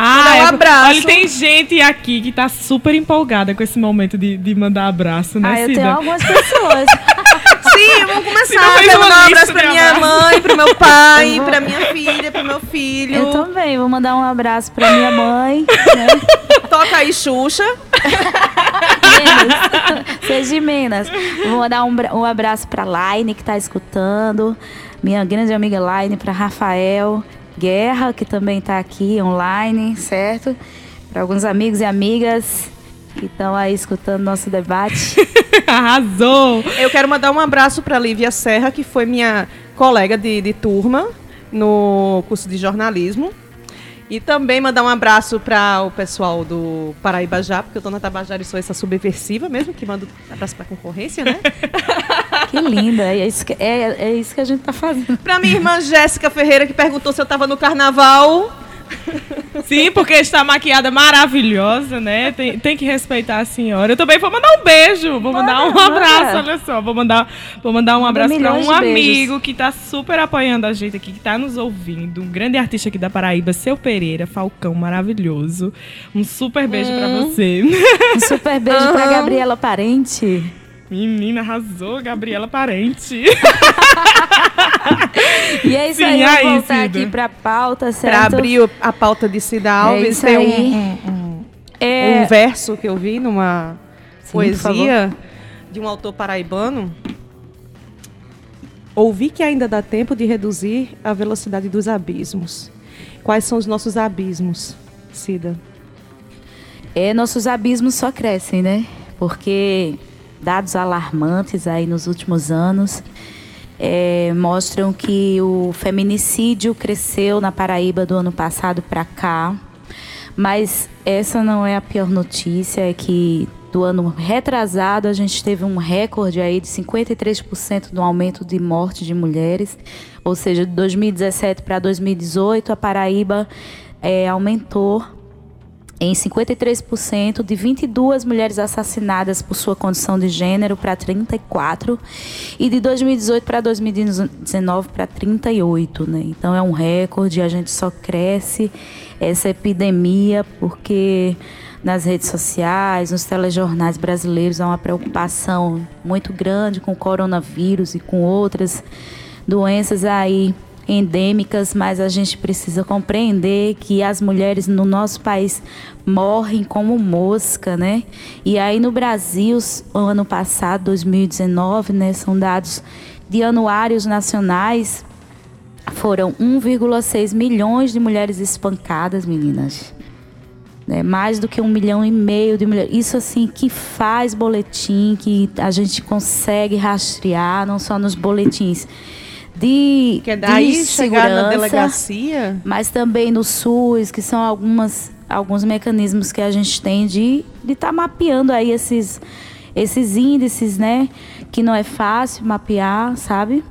[0.00, 0.90] Ah, Mandar um é, abraço.
[0.90, 5.40] Olha, tem gente aqui que tá super empolgada com esse momento de, de mandar abraço,
[5.40, 5.80] né, Ah, eu Cida?
[5.80, 6.86] tenho algumas pessoas.
[7.74, 8.78] Sim, vamos começar.
[8.80, 10.22] Quero mandar um abraço pra minha abraços.
[10.22, 13.16] mãe, pro meu pai, pra minha filha, pro meu filho.
[13.16, 16.06] Eu também vou mandar um abraço para minha mãe, né?
[16.70, 17.64] Toca aí, Xuxa.
[19.02, 20.18] Minas.
[20.26, 21.08] Seja de Minas.
[21.48, 24.56] Vou mandar um, um abraço pra Laine, que tá escutando.
[25.02, 27.22] Minha grande amiga Laine, pra Rafael
[27.58, 30.56] Guerra, que também tá aqui online, certo?
[31.12, 32.70] Para alguns amigos e amigas
[33.16, 35.16] que estão aí escutando nosso debate.
[35.66, 36.62] Arrasou!
[36.78, 41.08] Eu quero mandar um abraço para Lívia Serra, que foi minha colega de, de turma
[41.50, 43.32] no curso de jornalismo.
[44.10, 48.00] E também mandar um abraço para o pessoal do Paraíba Já, porque eu tô na
[48.00, 51.38] Tabajara e sou essa subversiva mesmo, que manda abraço pra concorrência, né?
[52.46, 55.16] Que linda, é isso que, é, é isso que a gente tá fazendo.
[55.18, 58.50] Pra minha irmã Jéssica Ferreira, que perguntou se eu tava no carnaval.
[59.66, 62.32] Sim, porque está maquiada maravilhosa, né?
[62.32, 63.92] Tem, tem que respeitar a senhora.
[63.92, 65.20] Eu também vou mandar um beijo.
[65.20, 66.80] Vou mandar um abraço, olha só.
[66.80, 67.30] Vou mandar,
[67.62, 71.20] vou mandar um abraço para um amigo que tá super apoiando a gente aqui, que
[71.20, 72.22] tá nos ouvindo.
[72.22, 75.70] Um grande artista aqui da Paraíba, Seu Pereira, Falcão, maravilhoso.
[76.14, 77.26] Um super beijo pra Hum.
[77.28, 77.62] você.
[78.16, 80.42] Um super beijo pra Gabriela Parente.
[80.90, 83.22] Menina, arrasou, Gabriela Parente.
[85.64, 86.98] e é isso Sim, aí, aí, voltar Cida.
[87.00, 88.14] aqui pra pauta, certo?
[88.14, 90.72] Para abrir a pauta de Cida Alves, isso tem aí.
[90.72, 91.44] um, um-
[91.80, 93.76] É, um verso que eu vi numa
[94.22, 95.12] Sim, poesia
[95.70, 96.92] de um autor paraibano.
[98.94, 102.70] Ouvi que ainda dá tempo de reduzir a velocidade dos abismos.
[103.22, 104.74] Quais são os nossos abismos,
[105.12, 105.54] Cida?
[106.94, 108.84] É, nossos abismos só crescem, né?
[109.18, 109.94] Porque
[110.42, 113.02] dados alarmantes aí nos últimos anos
[113.78, 119.54] é, mostram que o feminicídio cresceu na Paraíba do ano passado para cá.
[120.36, 125.64] Mas essa não é a pior notícia, é que do ano retrasado a gente teve
[125.64, 129.78] um recorde aí de 53% no aumento de morte de mulheres.
[130.24, 133.48] Ou seja, de 2017 para 2018 a Paraíba
[134.00, 135.04] é, aumentou
[136.00, 141.98] em 53% de 22 mulheres assassinadas por sua condição de gênero para 34
[142.58, 146.20] e de 2018 para 2019 para 38, né?
[146.26, 148.70] Então é um recorde, a gente só cresce
[149.20, 151.36] essa epidemia porque
[151.82, 158.00] nas redes sociais, nos telejornais brasileiros há uma preocupação muito grande com o coronavírus e
[158.00, 158.82] com outras
[159.46, 160.54] doenças aí
[160.88, 165.62] endêmicas, mas a gente precisa compreender que as mulheres no nosso país
[166.06, 168.02] morrem como mosca, né?
[168.44, 169.58] E aí no Brasil,
[169.92, 172.82] ano passado, 2019, né, são dados
[173.28, 175.04] de anuários nacionais,
[175.92, 179.92] foram 1,6 milhões de mulheres espancadas, meninas.
[180.86, 181.02] Né?
[181.02, 182.90] Mais do que um milhão e meio de mulheres.
[182.94, 188.86] Isso assim que faz boletim, que a gente consegue rastrear, não só nos boletins
[189.58, 192.56] de, Que é daí de chegar na delegacia.
[192.64, 197.92] mas também no SUS, que são algumas, alguns mecanismos que a gente tem de estar
[197.92, 199.20] mapeando aí esses,
[199.74, 201.08] esses índices, né?
[201.50, 203.64] Que não é fácil mapear, sabe?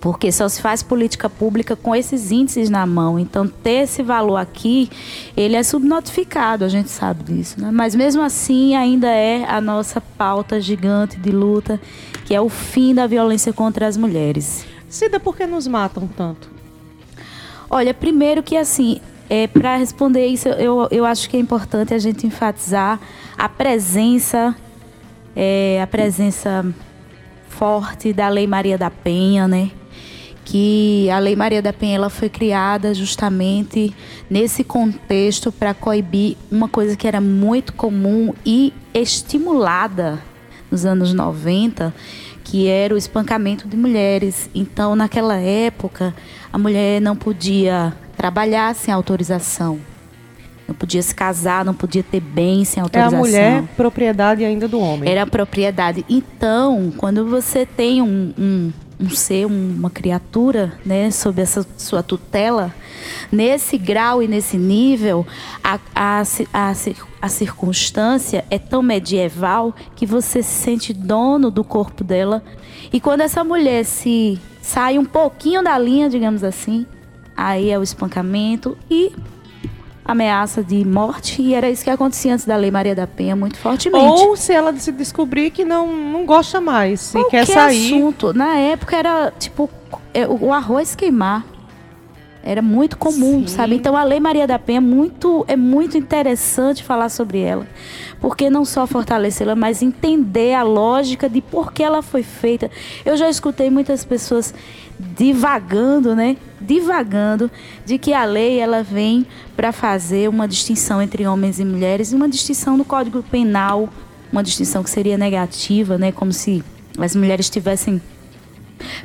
[0.00, 3.18] Porque só se faz política pública com esses índices na mão.
[3.18, 4.88] Então, ter esse valor aqui,
[5.36, 7.60] ele é subnotificado, a gente sabe disso.
[7.60, 7.70] Né?
[7.72, 11.80] Mas mesmo assim, ainda é a nossa pauta gigante de luta,
[12.24, 14.64] que é o fim da violência contra as mulheres.
[14.88, 16.50] Cida, por que nos matam tanto?
[17.68, 21.98] Olha, primeiro que assim, é, para responder isso, eu, eu acho que é importante a
[21.98, 23.00] gente enfatizar
[23.36, 24.54] a presença,
[25.34, 26.64] é, a presença
[27.48, 29.70] forte da Lei Maria da Penha, né?
[30.44, 33.92] Que a Lei Maria da Penha ela foi criada justamente
[34.30, 40.22] nesse contexto para coibir uma coisa que era muito comum e estimulada
[40.70, 41.92] nos anos 90,
[42.46, 44.48] que era o espancamento de mulheres.
[44.54, 46.14] Então, naquela época,
[46.52, 49.80] a mulher não podia trabalhar sem autorização.
[50.68, 53.18] Não podia se casar, não podia ter bem sem É a autorização.
[53.18, 55.10] mulher propriedade ainda do homem.
[55.10, 56.04] Era propriedade.
[56.08, 62.74] Então, quando você tem um, um, um ser, uma criatura, né, sob essa sua tutela,
[63.30, 65.26] nesse grau e nesse nível,
[65.62, 66.22] a, a,
[66.52, 66.72] a,
[67.20, 72.42] a circunstância é tão medieval que você se sente dono do corpo dela.
[72.92, 76.86] E quando essa mulher se sai um pouquinho da linha, digamos assim,
[77.36, 79.12] aí é o espancamento e
[80.06, 81.42] ameaça de morte.
[81.42, 84.04] E era isso que acontecia antes da Lei Maria da Penha, muito fortemente.
[84.04, 87.94] Ou se ela se descobrir que não, não gosta mais, Qualquer quer sair.
[87.94, 88.32] assunto.
[88.32, 89.68] Na época era tipo
[90.14, 91.44] é, o arroz queimar.
[92.48, 93.48] Era muito comum, Sim.
[93.48, 93.74] sabe?
[93.74, 97.66] Então a Lei Maria da Penha é muito, é muito interessante falar sobre ela.
[98.20, 102.70] Porque não só fortalecê-la, mas entender a lógica de por que ela foi feita.
[103.04, 104.54] Eu já escutei muitas pessoas
[104.96, 106.36] divagando, né?
[106.60, 107.50] Divagando
[107.84, 109.26] de que a lei ela vem
[109.56, 113.88] para fazer uma distinção entre homens e mulheres, e uma distinção no Código Penal,
[114.30, 116.12] uma distinção que seria negativa, né?
[116.12, 116.62] Como se
[116.96, 118.00] as mulheres tivessem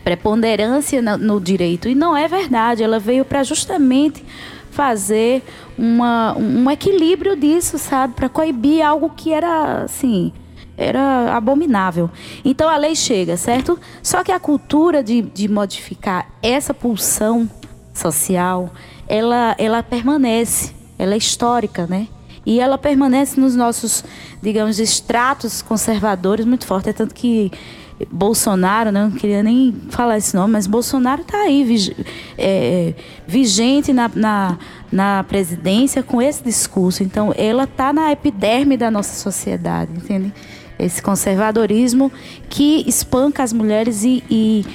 [0.03, 1.87] preponderância no, direito.
[1.87, 2.83] E não é verdade.
[2.83, 4.23] Ela veio para justamente
[4.71, 5.43] fazer
[5.77, 8.13] uma, um equilíbrio disso, sabe?
[8.13, 10.31] Para coibir algo que era, assim,
[10.77, 12.09] era abominável.
[12.43, 13.79] Então a lei chega, certo?
[14.01, 17.49] Só que a cultura de, de modificar essa pulsão
[17.93, 18.71] social,
[19.07, 20.73] ela, ela permanece.
[20.97, 22.07] Ela é histórica, né?
[22.45, 24.03] E ela permanece nos nossos,
[24.41, 26.89] digamos, estratos conservadores muito forte.
[26.89, 27.51] É tanto que
[28.09, 31.95] Bolsonaro, né, não queria nem falar esse nome, mas Bolsonaro está aí vig-
[32.37, 32.93] é,
[33.27, 34.57] vigente na, na,
[34.91, 37.03] na presidência com esse discurso.
[37.03, 40.33] Então, ela está na epiderme da nossa sociedade, entende?
[40.79, 42.11] Esse conservadorismo
[42.49, 44.65] que espanca as mulheres e, e,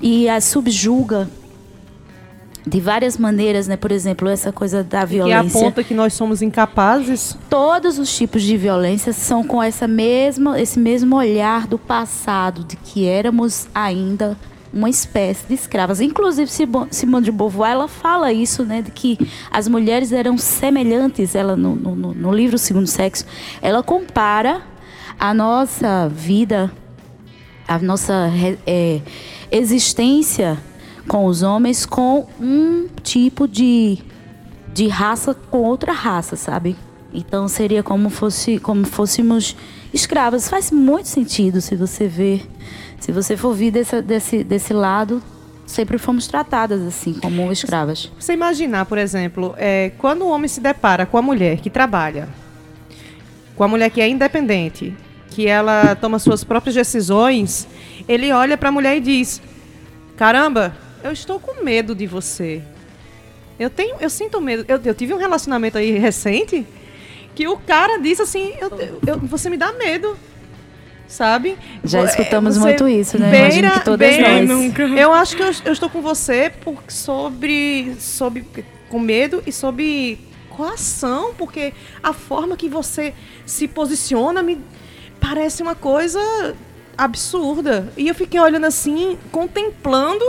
[0.00, 1.28] e as subjuga
[2.66, 3.76] de várias maneiras, né?
[3.76, 5.60] Por exemplo, essa coisa da Que violência.
[5.60, 7.36] aponta que nós somos incapazes.
[7.48, 12.76] Todos os tipos de violência são com essa mesma, esse mesmo olhar do passado, de
[12.76, 14.36] que éramos ainda
[14.70, 15.98] uma espécie de escravas.
[15.98, 18.82] Inclusive, Simo- Simone de Beauvoir, ela fala isso, né?
[18.82, 19.16] De que
[19.50, 23.24] as mulheres eram semelhantes, ela no, no, no- livro Segundo Sexo,
[23.62, 24.60] ela compara
[25.18, 26.70] a nossa vida,
[27.66, 28.30] a nossa
[28.66, 29.00] é,
[29.50, 30.58] existência
[31.08, 33.98] com os homens com um tipo de,
[34.72, 36.76] de raça com outra raça, sabe?
[37.12, 39.56] Então seria como fosse como fôssemos
[39.92, 40.48] escravas.
[40.48, 42.46] Faz muito sentido se você ver,
[43.00, 45.22] se você for vir desse, desse, desse lado,
[45.66, 48.12] sempre fomos tratadas assim como escravas.
[48.20, 52.28] Você imaginar, por exemplo, é, quando o homem se depara com a mulher que trabalha,
[53.56, 54.94] com a mulher que é independente,
[55.30, 57.66] que ela toma suas próprias decisões,
[58.06, 59.40] ele olha para a mulher e diz:
[60.16, 62.62] Caramba, eu estou com medo de você.
[63.58, 64.64] Eu tenho, eu sinto medo.
[64.68, 66.66] Eu, eu tive um relacionamento aí recente
[67.34, 68.70] que o cara disse assim: eu,
[69.06, 70.16] eu- você me dá medo.
[71.06, 71.56] Sabe?
[71.82, 73.28] Já Vo- escutamos você muito isso, né?
[73.34, 74.78] Imagino que todas beira- nós.
[74.98, 78.44] Eu acho que eu, eu estou com você por, sobre, sobre.
[78.90, 80.18] com medo e sobre
[80.50, 81.72] coação, porque
[82.02, 83.14] a forma que você
[83.46, 84.60] se posiciona me
[85.18, 86.20] parece uma coisa
[86.96, 87.90] absurda.
[87.96, 90.22] E eu fiquei olhando assim, contemplando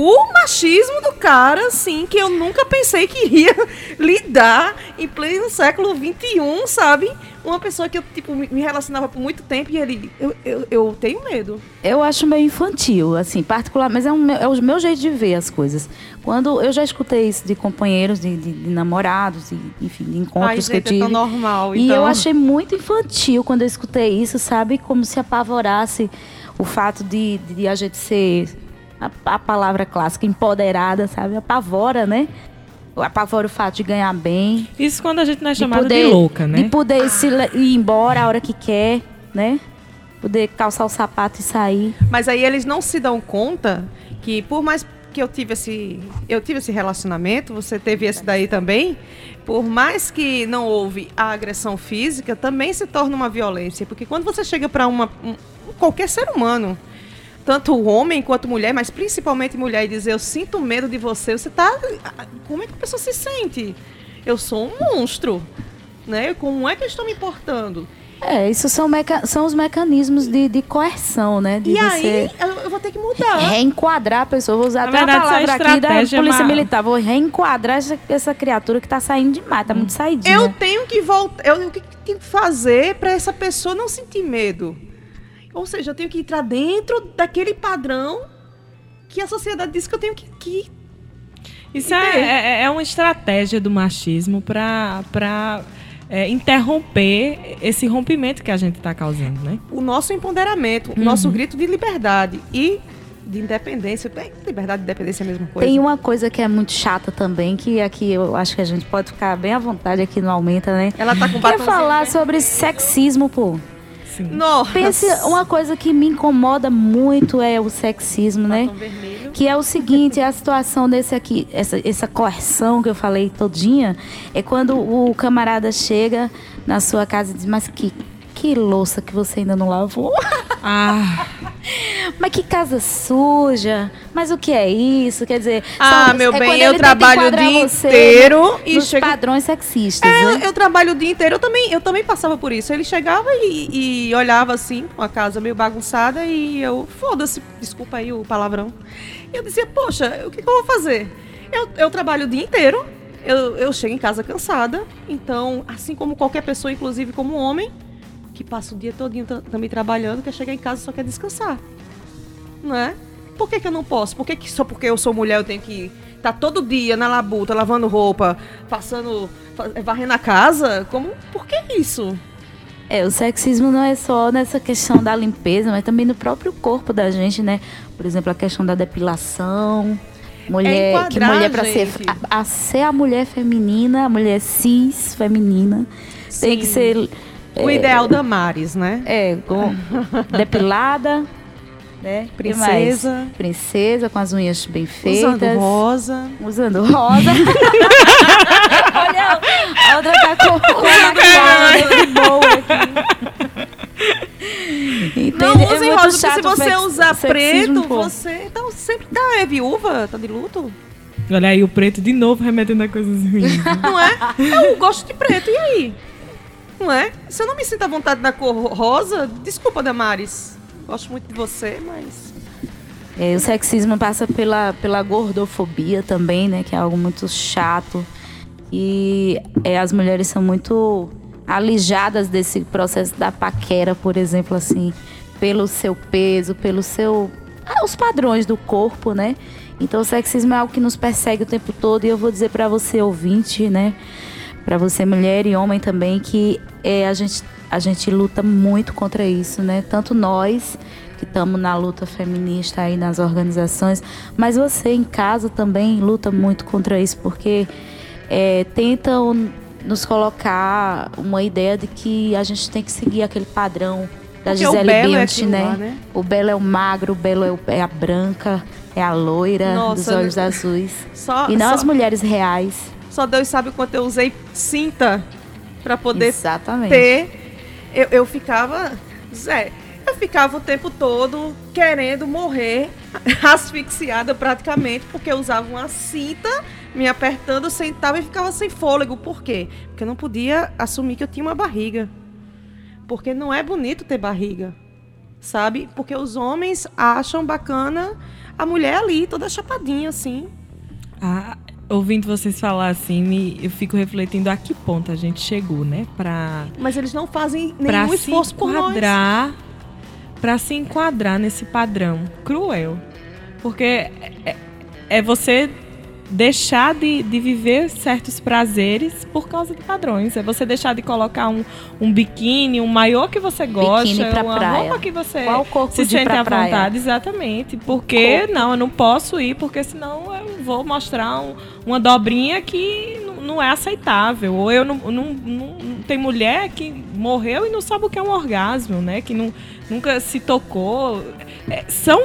[0.00, 3.52] o machismo do cara, assim, que eu nunca pensei que iria
[3.98, 7.10] lidar em pleno século XXI, sabe?
[7.44, 10.08] Uma pessoa que eu, tipo, me relacionava por muito tempo e ele.
[10.20, 11.60] Eu, eu, eu tenho medo.
[11.82, 15.34] Eu acho meio infantil, assim, particular, mas é, um, é o meu jeito de ver
[15.34, 15.88] as coisas.
[16.22, 20.22] Quando eu já escutei isso de companheiros, de, de- de namorados, de, enfim, de Ai,
[20.22, 21.00] encontros que eu gente, é tive.
[21.00, 21.74] tão normal.
[21.74, 21.96] E então...
[21.96, 24.78] eu achei muito infantil quando eu escutei isso, sabe?
[24.78, 26.08] Como se apavorasse
[26.56, 28.48] o fato de, de a gente ser,
[29.00, 31.36] a, a palavra clássica, empoderada, sabe?
[31.36, 32.28] Apavora, né?
[32.96, 34.66] Apavora o fato de ganhar bem.
[34.78, 36.62] Isso quando a gente não é de chamada de, poder- louca, né?
[36.62, 39.00] De poder se ir embora a hora que quer,
[39.32, 39.60] né?
[40.20, 41.94] Poder calçar o sapato e sair.
[42.10, 43.84] Mas aí eles não se dão conta
[44.20, 48.48] que por mais que eu tive esse eu tive esse relacionamento, você teve esse daí
[48.48, 48.98] também,
[49.46, 54.24] por mais que não houve a agressão física, também se torna uma violência, porque quando
[54.24, 55.36] você chega para uma um-
[55.78, 56.76] qualquer ser humano,
[57.48, 61.48] tanto homem quanto mulher, mas principalmente mulher e dizer eu sinto medo de você, você
[61.48, 61.78] tá
[62.46, 63.74] como é que a pessoa se sente?
[64.26, 65.42] Eu sou um monstro,
[66.06, 66.34] né?
[66.34, 67.88] Como é que eu estou me portando?
[68.20, 71.58] É, isso são, meca- são os mecanismos de, de coerção, né?
[71.58, 73.36] De e você aí eu, vou ter que mudar.
[73.38, 74.58] reenquadrar a pessoa.
[74.58, 76.82] Vou usar Na até verdade, a palavra essa aqui da é Polícia Militar.
[76.82, 80.34] Vou reenquadrar essa, essa criatura que tá saindo demais, tá muito saidinha.
[80.34, 81.46] Eu tenho que voltar.
[81.46, 84.76] Eu, o que que tenho que fazer para essa pessoa não sentir medo?
[85.58, 88.22] Ou seja, eu tenho que entrar dentro daquele padrão
[89.08, 90.26] que a sociedade diz que eu tenho que.
[90.38, 90.70] que
[91.74, 95.62] Isso é, é- é uma estratégia do machismo para
[96.28, 99.58] interromper esse rompimento que a gente está causando, né?
[99.70, 101.04] o nosso empoderamento, o Uhum.
[101.04, 102.80] nosso grito de liberdade e
[103.26, 104.08] de independência.
[104.08, 105.68] Bem, liberdade e independência é a mesma coisa.
[105.68, 108.86] Tem uma coisa que é muito chata também, que aqui eu acho que a gente
[108.86, 110.92] pode ficar bem à vontade aqui no Aumenta, né?
[110.96, 112.06] Ela tá com Quer batomzinho, falar né?
[112.06, 113.60] sobre sexismo, pô.
[114.18, 114.24] Sim.
[114.32, 114.72] Nossa.
[114.72, 118.64] Pense, uma coisa que me incomoda muito é o sexismo, né?
[118.64, 119.30] Batom vermelho.
[119.32, 123.96] Que é o seguinte, a situação desse aqui, essa, essa coerção que eu falei todinha,
[124.34, 126.30] é quando o camarada chega
[126.66, 127.92] na sua casa e diz, mas que,
[128.34, 130.12] que louça que você ainda não lavou.
[130.62, 131.26] Ah,
[132.18, 133.90] Mas que casa suja.
[134.14, 135.24] Mas o que é isso?
[135.26, 139.06] Quer dizer, Ah, são- meu é bem, eu trabalho o dia inteiro e nos chego-
[139.06, 140.40] padrões sexistas, É, né?
[140.44, 142.72] eu trabalho o dia inteiro, eu também, eu também passava por isso.
[142.72, 148.12] Ele chegava e, e olhava assim, uma casa meio bagunçada, e eu, foda-se, desculpa aí
[148.12, 148.72] o palavrão.
[149.32, 151.10] E eu dizia, poxa, o que, que eu vou fazer?
[151.52, 152.84] Eu, eu trabalho o dia inteiro,
[153.24, 157.70] eu, eu chego em casa cansada, então, assim como qualquer pessoa, inclusive como homem,
[158.38, 161.02] que passa o dia todinho ta- também trabalhando, quer chegar em casa e só quer
[161.02, 161.58] descansar.
[162.62, 162.94] Não é?
[163.36, 164.14] Por que, que eu não posso?
[164.14, 167.08] Por que, que só porque eu sou mulher eu tenho que estar todo dia na
[167.08, 168.36] labuta, lavando roupa,
[168.68, 170.86] passando, fa- varrendo a casa?
[170.88, 171.10] Como?
[171.32, 172.16] Por que isso?
[172.88, 176.92] É, o sexismo não é só nessa questão da limpeza, mas também no próprio corpo
[176.92, 177.60] da gente, né?
[177.96, 179.98] Por exemplo, a questão da depilação.
[180.48, 181.88] Mulher, que enquadrar, mulher para ser
[182.30, 185.84] a, a ser a mulher feminina, a mulher cis feminina,
[186.40, 186.72] tem que Sim.
[186.72, 187.10] ser
[187.56, 189.02] O ideal da Maris, né?
[189.04, 189.74] é, com-
[190.36, 191.24] depilada,
[192.02, 192.28] né?
[192.36, 193.26] Princesa.
[193.36, 195.24] Princesa com as unhas bem feitas.
[195.34, 196.30] Usando rosa.
[196.40, 197.30] Usando rosa.
[198.94, 199.40] Olha,
[199.90, 203.88] a outra tá com, com a maquiagem de boa aqui.
[205.16, 205.38] Entende?
[205.38, 209.20] Não É use muito rosa, porque chato se você usar preto, você então, sempre tá
[209.40, 210.72] é viúva, tá de luto.
[211.30, 213.58] Olha aí, o preto de novo remetendo a coisas ruins.
[213.82, 214.10] Não é?
[214.38, 215.94] Eu gosto de preto, e aí?
[216.78, 217.12] Não é?
[217.28, 220.56] Se eu não me sinto à vontade na cor rosa, desculpa, Damares.
[220.86, 222.32] Gosto muito de você, mas.
[223.18, 226.62] É, o sexismo passa pela, pela gordofobia também, né?
[226.62, 228.06] Que é algo muito chato.
[228.72, 231.10] E é, as mulheres são muito
[231.46, 234.92] alijadas desse processo da paquera, por exemplo, assim,
[235.40, 237.30] pelo seu peso, pelo seu.
[237.66, 239.34] Ah, os padrões do corpo, né?
[239.80, 242.50] Então o sexismo é algo que nos persegue o tempo todo e eu vou dizer
[242.50, 243.94] para você ouvinte, né,
[244.68, 249.24] para você mulher e homem também que é, a gente a gente luta muito contra
[249.26, 249.82] isso, né?
[249.88, 250.78] Tanto nós
[251.16, 254.02] que estamos na luta feminista aí nas organizações,
[254.36, 257.66] mas você em casa também luta muito contra isso porque
[258.28, 259.48] é, tentam
[259.86, 264.06] nos colocar uma ideia de que a gente tem que seguir aquele padrão
[264.44, 265.62] da Porque Gisele é Bündchen, aquilo né?
[265.64, 265.96] lá, né?
[266.12, 268.62] O belo é o magro, o belo é, o- é a branca,
[268.94, 270.92] é a loira Nossa, dos olhos azuis.
[271.14, 272.97] Só, E não só, as mulheres reais.
[273.18, 275.24] Só Deus sabe o quanto eu usei cinta
[275.82, 276.90] pra poder Exatamente.
[276.90, 277.90] ter.
[277.92, 278.92] Eu, eu ficava.
[279.34, 279.72] Zé,
[280.06, 282.88] eu ficava o tempo todo querendo morrer,
[283.42, 286.48] asfixiada praticamente, porque eu usava uma cinta,
[286.94, 289.16] me apertando, sentava e ficava sem fôlego.
[289.16, 289.66] Por quê?
[289.88, 292.08] Porque eu não podia assumir que eu tinha uma barriga.
[293.08, 294.72] Porque não é bonito ter barriga.
[295.40, 295.88] Sabe?
[295.96, 298.16] Porque os homens acham bacana
[298.56, 300.48] a mulher ali, toda chapadinha, assim.
[301.20, 301.58] Ah,
[301.88, 306.06] ouvindo vocês falar assim, me- eu fico refletindo a que ponto a gente chegou, né?
[306.16, 308.90] Pra, Mas eles não fazem nenhum esforço por nós.
[308.90, 309.54] enquadrar.
[310.40, 312.96] Pra se enquadrar nesse padrão cruel.
[313.60, 313.84] Porque
[314.44, 314.54] é,
[315.10, 315.68] é você
[316.30, 320.36] deixar de, de viver certos prazeres por causa de padrões.
[320.36, 321.64] É você deixar de colocar um,
[322.00, 324.78] um biquíni, um maiô que você gosta, pra uma praia.
[324.90, 326.64] roupa que você Qual corpo se sente pra à praia?
[326.66, 326.96] vontade.
[326.98, 327.76] Exatamente.
[327.78, 331.54] Porque, não, eu não posso ir, porque senão eu vou mostrar um-
[331.86, 334.54] uma dobrinha que não- é aceitável.
[334.54, 338.22] Ou eu não, não, não- Tem mulher que morreu e não sabe o que é
[338.22, 339.20] um orgasmo, né?
[339.20, 339.52] Que não,
[339.90, 341.22] nunca se tocou.
[341.68, 342.22] É, são,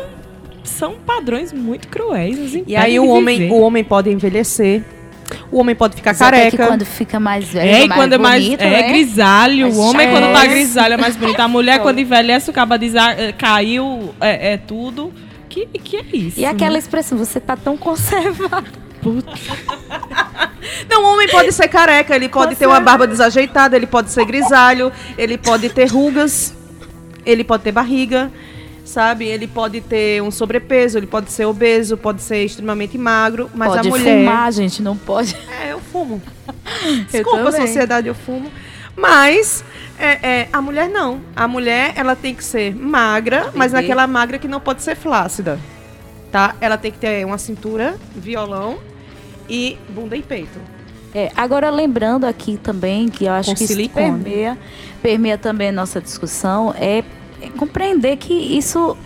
[0.64, 2.54] são padrões muito cruéis.
[2.66, 3.52] E aí o homem, viver.
[3.54, 4.84] o homem pode envelhecer.
[5.52, 6.58] O homem pode ficar Mas até careca.
[6.58, 8.84] que quando fica mais velho, É, mais quando é mais bonito, é, né?
[8.90, 10.48] grisalho, Mas o homem quando tá é.
[10.48, 11.40] grisalho é mais bonito.
[11.40, 15.12] A mulher quando envelhece, o diz, ah, é, caiu, é, é tudo.
[15.54, 16.40] Que, que é isso?
[16.40, 16.80] E aquela né?
[16.80, 18.72] expressão, você tá tão conservado.
[19.04, 19.48] Putz.
[20.90, 24.26] Não, o homem pode ser careca, ele pode ter uma barba desajeitada, ele pode ser
[24.26, 26.56] grisalho, ele pode ter rugas,
[27.24, 28.32] ele pode ter barriga,
[28.84, 29.28] sabe?
[29.28, 33.88] Ele pode ter um sobrepeso, ele pode ser obeso, pode ser extremamente magro, mas pode
[33.88, 34.26] a mulher.
[34.26, 35.38] fumar, gente, não pode.
[35.62, 36.20] É, eu fumo.
[37.12, 37.68] Desculpa, também.
[37.68, 38.50] sociedade, eu fumo.
[38.96, 39.64] Mas
[39.98, 41.22] é, é, a mulher não.
[41.36, 43.82] A mulher, ela tem que ser magra, mas Bebê.
[43.82, 45.60] naquela magra que não pode ser flácida.
[46.32, 46.56] Tá?
[46.60, 48.80] Ela tem que ter uma cintura, violão
[49.50, 50.60] e bunda e peito.
[51.14, 54.58] É, agora lembrando aqui também que eu acho Com que isso permeia,
[55.02, 57.04] permeia também a nossa discussão é,
[57.40, 58.98] é compreender que isso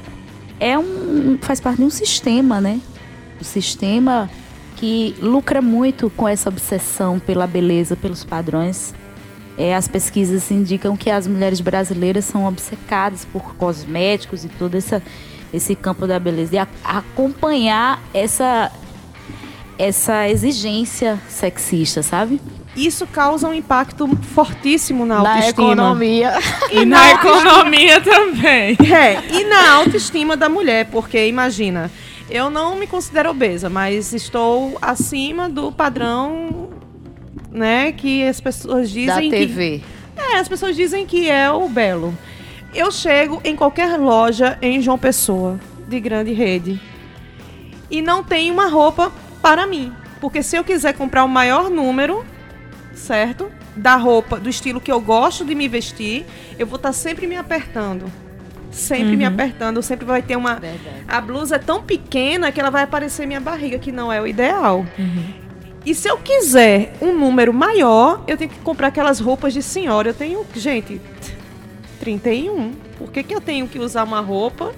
[0.58, 2.80] é um faz parte de um sistema, né?
[3.42, 4.30] Um sistema
[4.78, 8.94] que lucra muito com essa obsessão pela beleza, pelos padrões.
[9.58, 15.02] É, as pesquisas indicam que as mulheres brasileiras são obcecadas por cosméticos e todo essa,
[15.52, 16.56] esse campo da beleza.
[16.56, 18.72] E a- acompanhar essa,
[19.78, 22.40] essa exigência sexista, sabe?
[22.76, 25.64] Isso causa um impacto fortíssimo na Na autoestima.
[25.74, 26.34] economia.
[26.72, 28.78] E na economia também.
[28.94, 31.90] É, e na autoestima da mulher, porque imagina,
[32.30, 36.70] eu não me considero obesa, mas estou acima do padrão,
[37.52, 39.82] né, que as pessoas da dizem que TV.
[40.16, 42.14] É, as pessoas dizem que é o belo.
[42.74, 46.80] Eu chego em qualquer loja em João Pessoa, de grande rede,
[47.90, 49.94] e não tem uma roupa para mim.
[50.20, 52.26] Porque se eu quiser comprar o maior número,
[52.94, 53.50] certo?
[53.76, 56.26] Da roupa, do estilo que eu gosto de me vestir,
[56.58, 58.12] eu vou estar sempre me apertando.
[58.72, 60.60] Sempre me apertando, sempre vai ter uma.
[61.08, 64.28] A blusa é tão pequena que ela vai aparecer minha barriga, que não é o
[64.28, 64.86] ideal.
[65.88, 70.10] E se eu quiser um número maior, eu tenho que comprar aquelas roupas de senhora.
[70.10, 71.00] Eu tenho, gente,
[72.02, 72.74] 31.
[72.98, 74.74] Por que, que eu tenho que usar uma roupa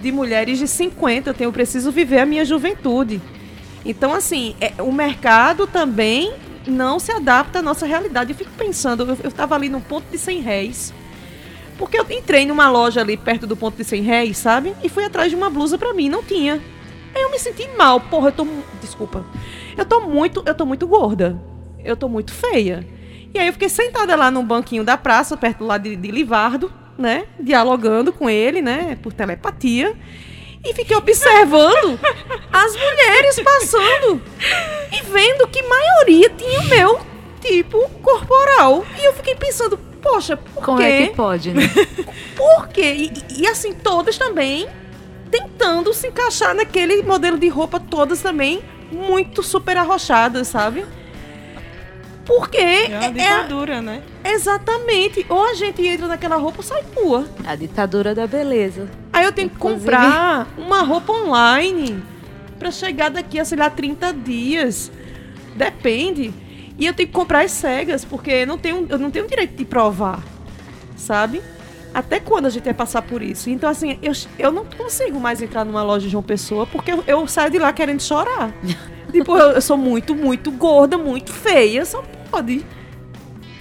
[0.00, 1.30] de mulheres de 50?
[1.30, 3.22] Eu tenho, preciso viver a minha juventude.
[3.84, 6.34] Então, assim, é, o mercado também
[6.66, 8.32] não se adapta à nossa realidade.
[8.32, 10.92] Eu fico pensando, eu, eu tava ali no ponto de 100 réis.
[11.78, 14.74] Porque eu entrei numa loja ali perto do ponto de 100 réis, sabe?
[14.82, 16.60] E fui atrás de uma blusa pra mim, não tinha.
[17.14, 18.46] Aí eu me senti mal, porra, eu tô.
[18.80, 19.24] Desculpa.
[19.76, 20.42] Eu tô muito.
[20.46, 21.40] Eu tô muito gorda.
[21.84, 22.86] Eu tô muito feia.
[23.32, 26.72] E aí eu fiquei sentada lá num banquinho da praça, perto lá de, de Livardo,
[26.98, 27.24] né?
[27.38, 28.98] Dialogando com ele, né?
[29.02, 29.94] Por telepatia.
[30.64, 31.98] e fiquei observando
[32.52, 34.20] as mulheres passando
[34.92, 37.00] e vendo que maioria tinha o meu
[37.40, 38.84] tipo corporal.
[39.00, 40.84] E eu fiquei pensando, poxa, por Como quê?
[40.84, 41.62] é que pode, né?
[42.36, 43.10] Por quê?
[43.38, 44.66] E, e, assim, todas também
[45.30, 48.60] tentando se encaixar naquele modelo de roupa, todas também
[48.90, 50.84] muito super arrochadas, sabe?
[52.24, 54.02] Porque É uma é, é- ditadura, né?
[54.24, 55.24] exatamente.
[55.28, 57.26] Ou a gente entra naquela roupa ou sai nua.
[57.46, 58.88] A ditadura da beleza.
[59.12, 62.02] Aí eu tenho que Inclusive- comprar uma roupa online
[62.58, 64.92] pra chegar daqui a, sei lá, 30 dias.
[65.56, 66.32] Depende.
[66.78, 69.56] E eu tenho que comprar as cegas, porque eu não tenho, eu não tenho direito
[69.56, 70.22] de provar.
[70.96, 71.42] Sabe?
[71.92, 73.50] Até quando a gente vai passar por isso?
[73.50, 77.02] Então, assim, eu, eu não consigo mais entrar numa loja de uma pessoa porque eu,
[77.06, 78.52] eu saio de lá querendo chorar.
[79.10, 82.64] tipo, eu, eu sou muito, muito gorda, muito feia, só pode.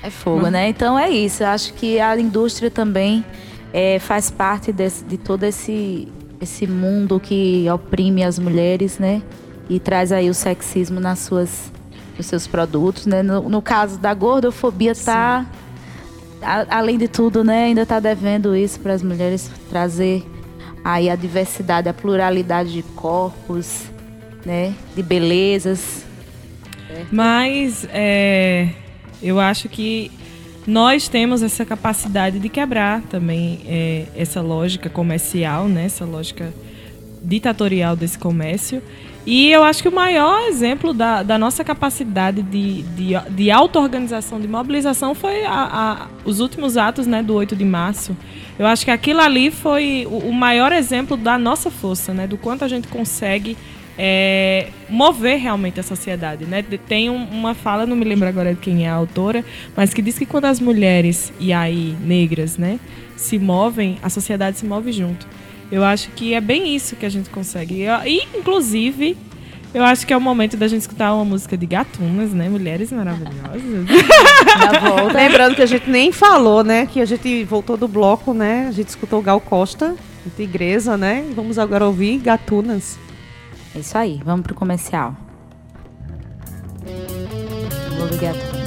[0.04, 0.70] É fogo, né?
[0.70, 1.44] Então é isso.
[1.44, 3.26] Eu acho que a indústria também
[3.74, 6.08] é, faz parte desse- de todo esse,
[6.40, 9.22] esse mundo que oprime as mulheres, né?
[9.70, 11.72] E traz aí o sexismo nas suas,
[12.16, 13.22] nos seus produtos, né?
[13.24, 15.46] No, no caso da gordofobia, tá...
[16.42, 17.66] a- além de tudo, né?
[17.66, 20.24] Ainda tá devendo isso para as mulheres trazer
[20.84, 23.84] aí a diversidade, a pluralidade de corpos,
[24.46, 24.74] né?
[24.96, 26.06] De belezas.
[27.12, 28.70] Mas é,
[29.22, 30.12] eu acho que
[30.66, 35.86] nós temos essa capacidade de quebrar também é, essa lógica comercial, né?
[35.86, 36.54] essa lógica
[37.24, 38.82] ditatorial desse comércio.
[39.26, 44.40] E eu acho que o maior exemplo da, da nossa capacidade de, de, de auto-organização,
[44.40, 48.16] de mobilização, foi a- a- os últimos atos né, do 8 de março.
[48.58, 52.38] Eu acho que aquilo ali foi o, o maior exemplo da nossa força, né, do
[52.38, 53.56] quanto a gente consegue
[54.02, 56.46] é, mover realmente a sociedade.
[56.46, 56.64] Né?
[56.88, 59.44] Tem um- uma fala, não me lembro agora de quem é a autora,
[59.76, 62.80] mas que diz que quando as mulheres, e aí negras, né,
[63.18, 65.28] se movem, a sociedade se move junto.
[65.72, 67.86] Eu acho que é bem isso que a gente consegue.
[68.06, 69.16] E, inclusive,
[69.74, 72.50] eu acho que é o momento da gente escutar uma música de gatunas, né?
[72.50, 73.62] Mulheres maravilhosas.
[75.14, 76.88] Lembrando que a gente nem falou, né?
[76.88, 78.66] Que a gente voltou do bloco, né?
[78.68, 79.96] A gente escutou Gal Costa,
[80.36, 81.24] Tigresa, né?
[81.36, 82.98] Vamos agora ouvir Gatunas.
[83.76, 85.16] É isso aí, vamos pro comercial.
[88.02, 88.59] Obrigada.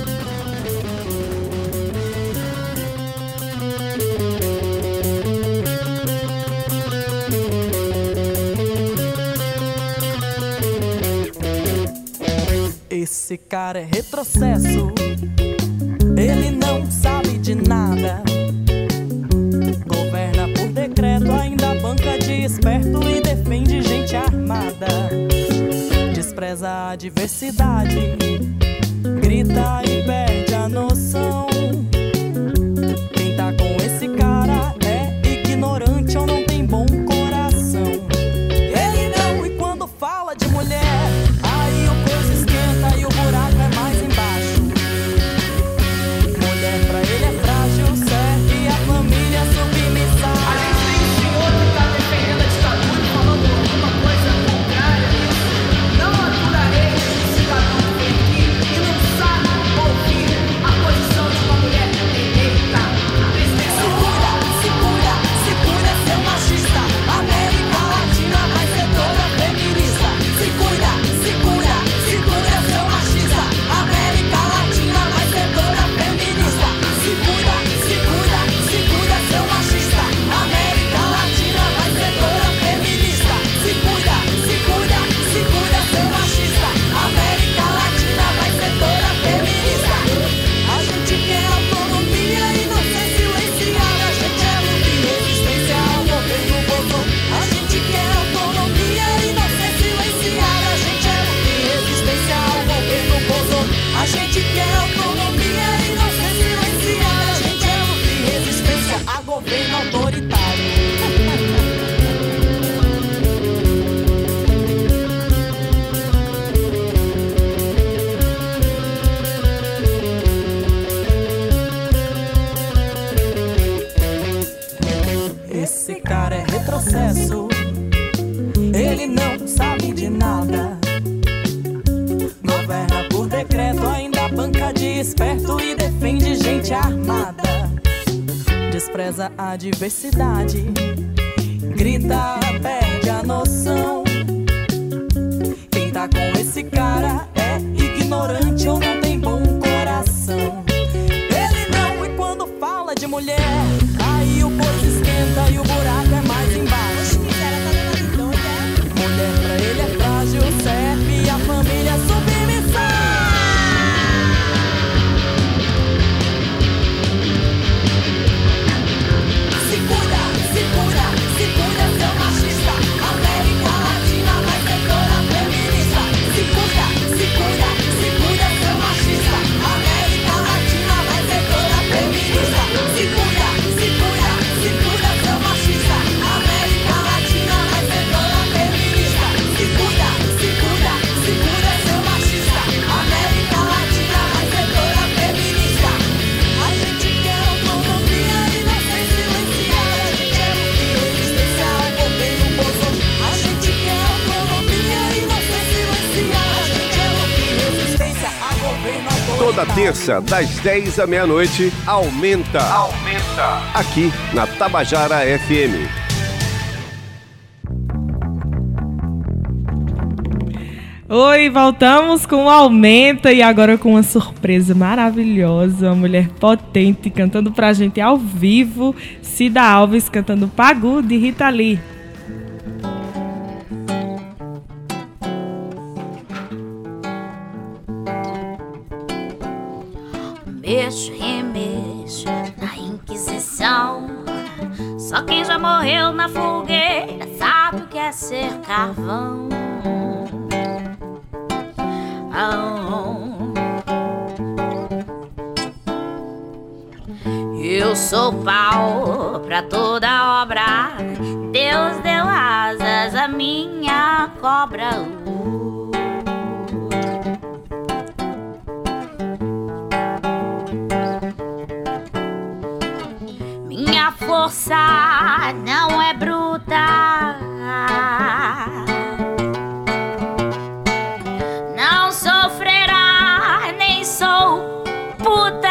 [13.02, 14.92] Esse cara é retrocesso,
[16.16, 18.22] ele não sabe de nada.
[19.88, 24.86] Governa por decreto, ainda banca de esperto e defende gente armada.
[26.14, 28.16] Despreza a diversidade,
[29.20, 30.31] grita e perde
[139.82, 140.21] a
[209.54, 212.62] Toda terça, das 10 à meia-noite, aumenta.
[212.72, 213.60] Aumenta.
[213.74, 215.90] Aqui na Tabajara FM.
[221.06, 225.88] Oi, voltamos com o Aumenta e agora com uma surpresa maravilhosa.
[225.88, 228.96] Uma mulher potente cantando pra gente ao vivo.
[229.20, 231.78] Cida Alves cantando Pagu de Rita Lee.
[245.12, 249.46] Só quem já morreu na fogueira sabe o que é ser carvão.
[257.62, 260.96] Eu sou pau pra toda obra.
[261.52, 265.21] Deus deu asas à minha cobra.
[274.42, 277.36] Força não é bruta.
[281.76, 284.82] Não sofrerá, nem sou
[285.18, 285.68] puta.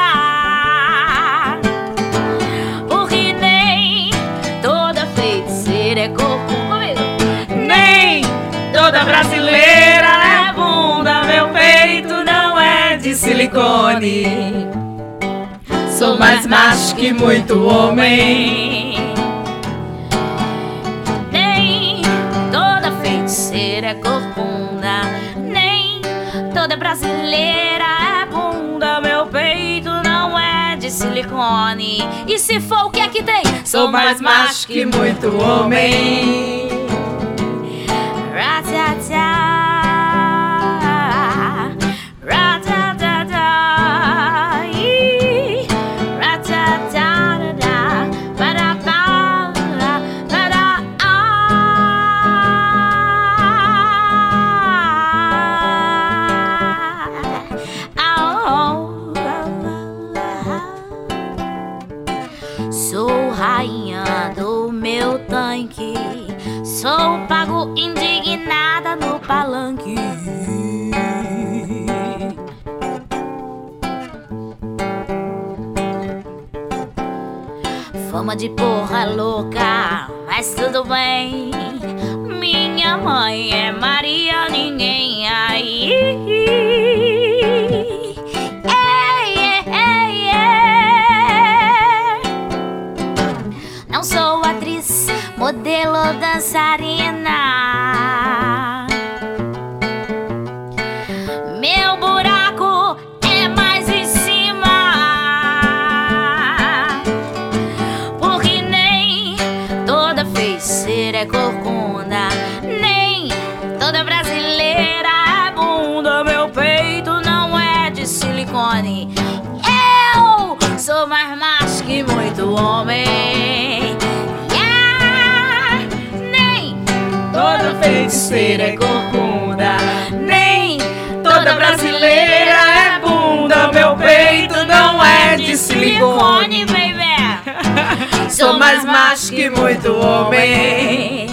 [2.87, 4.09] Porque nem
[4.61, 6.53] toda feiticeira é corpo.
[7.53, 8.23] Nem
[8.71, 10.07] toda brasileira
[10.47, 11.23] é bunda.
[11.23, 14.81] Meu peito não é de silicone.
[16.01, 18.95] Sou mais macho que muito homem.
[21.31, 22.01] Nem
[22.51, 25.03] toda feiticeira é corcunda.
[25.37, 26.01] Nem
[26.55, 27.85] toda brasileira
[28.23, 28.99] é bunda.
[28.99, 31.99] Meu peito não é de silicone.
[32.27, 33.43] E se for o que é que tem?
[33.63, 36.80] Sou mais macho que muito homem.
[68.41, 69.95] Indignada no palanque.
[78.11, 81.51] Fama de porra louca, mas tudo bem.
[82.39, 85.91] Minha mãe é Maria, ninguém aí.
[95.37, 98.20] Modelo, dançarina.
[128.31, 129.75] Feiticeira é corcunda,
[130.13, 130.77] nem
[131.21, 133.69] toda brasileira é bunda.
[133.73, 138.31] Meu peito não é de silicone, baby.
[138.31, 141.27] Sou mais macho que muito homem.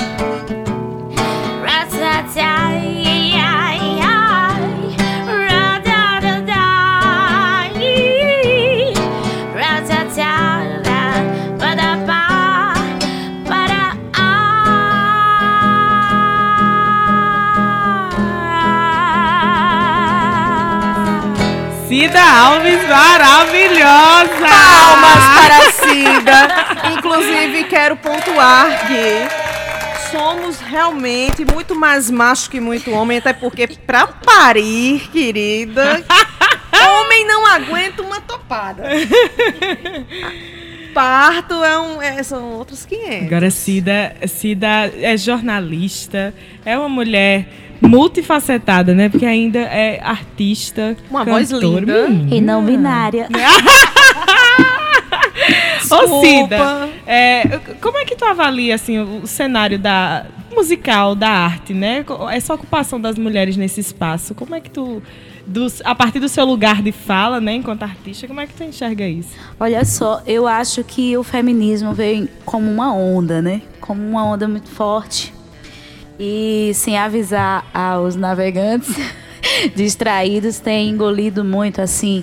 [22.08, 24.48] Cida Alves maravilhosa!
[24.48, 26.48] Palmas para Cida.
[26.96, 34.06] Inclusive, quero pontuar que somos realmente muito mais macho que muito homem, até porque pra
[34.06, 36.02] parir, querida,
[36.72, 38.84] homem não aguenta uma topada.
[40.94, 43.26] Parto é um, é- são outros 500.
[43.26, 46.32] Agora, Cida, Cida é jornalista,
[46.64, 47.46] é uma mulher
[47.80, 49.08] multifacetada, né?
[49.08, 51.80] Porque ainda é artista, Uma voz cantora.
[51.80, 52.08] linda.
[52.08, 52.34] Menina.
[52.36, 53.28] E não binária.
[55.90, 61.72] Ô, Cida, é, como é que tu avalia assim, o cenário da musical, da arte,
[61.72, 62.04] né?
[62.30, 65.02] Essa ocupação das mulheres nesse espaço, como é que tu,
[65.46, 68.64] do- a partir do seu lugar de fala, né, enquanto artista, como é que tu
[68.64, 69.30] enxerga isso?
[69.58, 73.62] Olha só, eu acho que o feminismo veio como uma onda, né?
[73.80, 75.32] Como uma onda muito forte.
[76.18, 78.94] E sem avisar aos navegantes,
[79.74, 82.22] distraídos têm engolido muito, assim,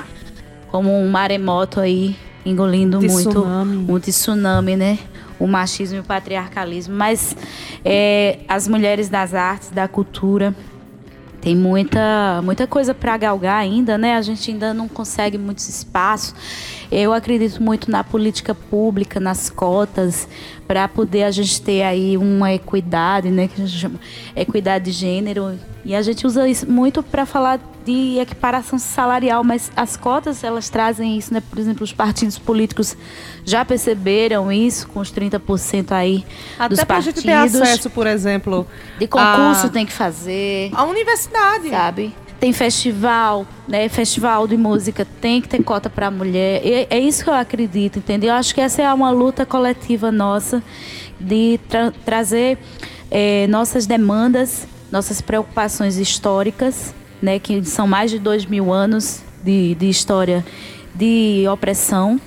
[0.67, 2.15] como um maremoto aí,
[2.45, 3.91] engolindo muito Tsunami.
[3.91, 4.99] um tsunami, né?
[5.39, 6.95] O machismo e o patriarcalismo.
[6.95, 7.35] Mas
[7.83, 10.53] é, as mulheres das artes, da cultura,
[11.45, 14.15] tem muita, muita coisa para galgar ainda, né?
[14.15, 16.33] A gente ainda não consegue muitos espaços.
[16.91, 20.27] Eu acredito muito na política pública, nas cotas,
[20.67, 23.47] para poder a gente ter aí uma equidade, né?
[23.47, 23.99] Que a gente chama
[24.35, 25.57] equidade de gênero.
[25.83, 30.67] E a gente usa isso muito para falar de equiparação salarial, mas as cotas elas
[30.69, 31.43] trazem isso, né?
[31.47, 32.97] Por exemplo, os partidos políticos
[33.45, 36.25] já perceberam isso com os 30% aí
[36.67, 37.21] dos Até pra partidos.
[37.21, 38.65] gente ter acesso, por exemplo,
[38.97, 40.71] De concurso a- tem que fazer.
[40.73, 41.69] A universidade.
[41.69, 42.15] Sabe?
[42.45, 43.89] Tem festival, né?
[43.89, 46.61] Festival de música tem que ter cota para mulher.
[46.63, 48.29] E é isso que eu acredito, entendeu?
[48.29, 50.61] Eu acho que essa é uma luta coletiva nossa
[51.19, 52.59] de tra- trazer
[53.09, 57.39] eh, nossas demandas, nossas preocupações históricas, né?
[57.39, 60.45] Que são mais de dois mil anos de, de história
[60.93, 62.21] de opressão.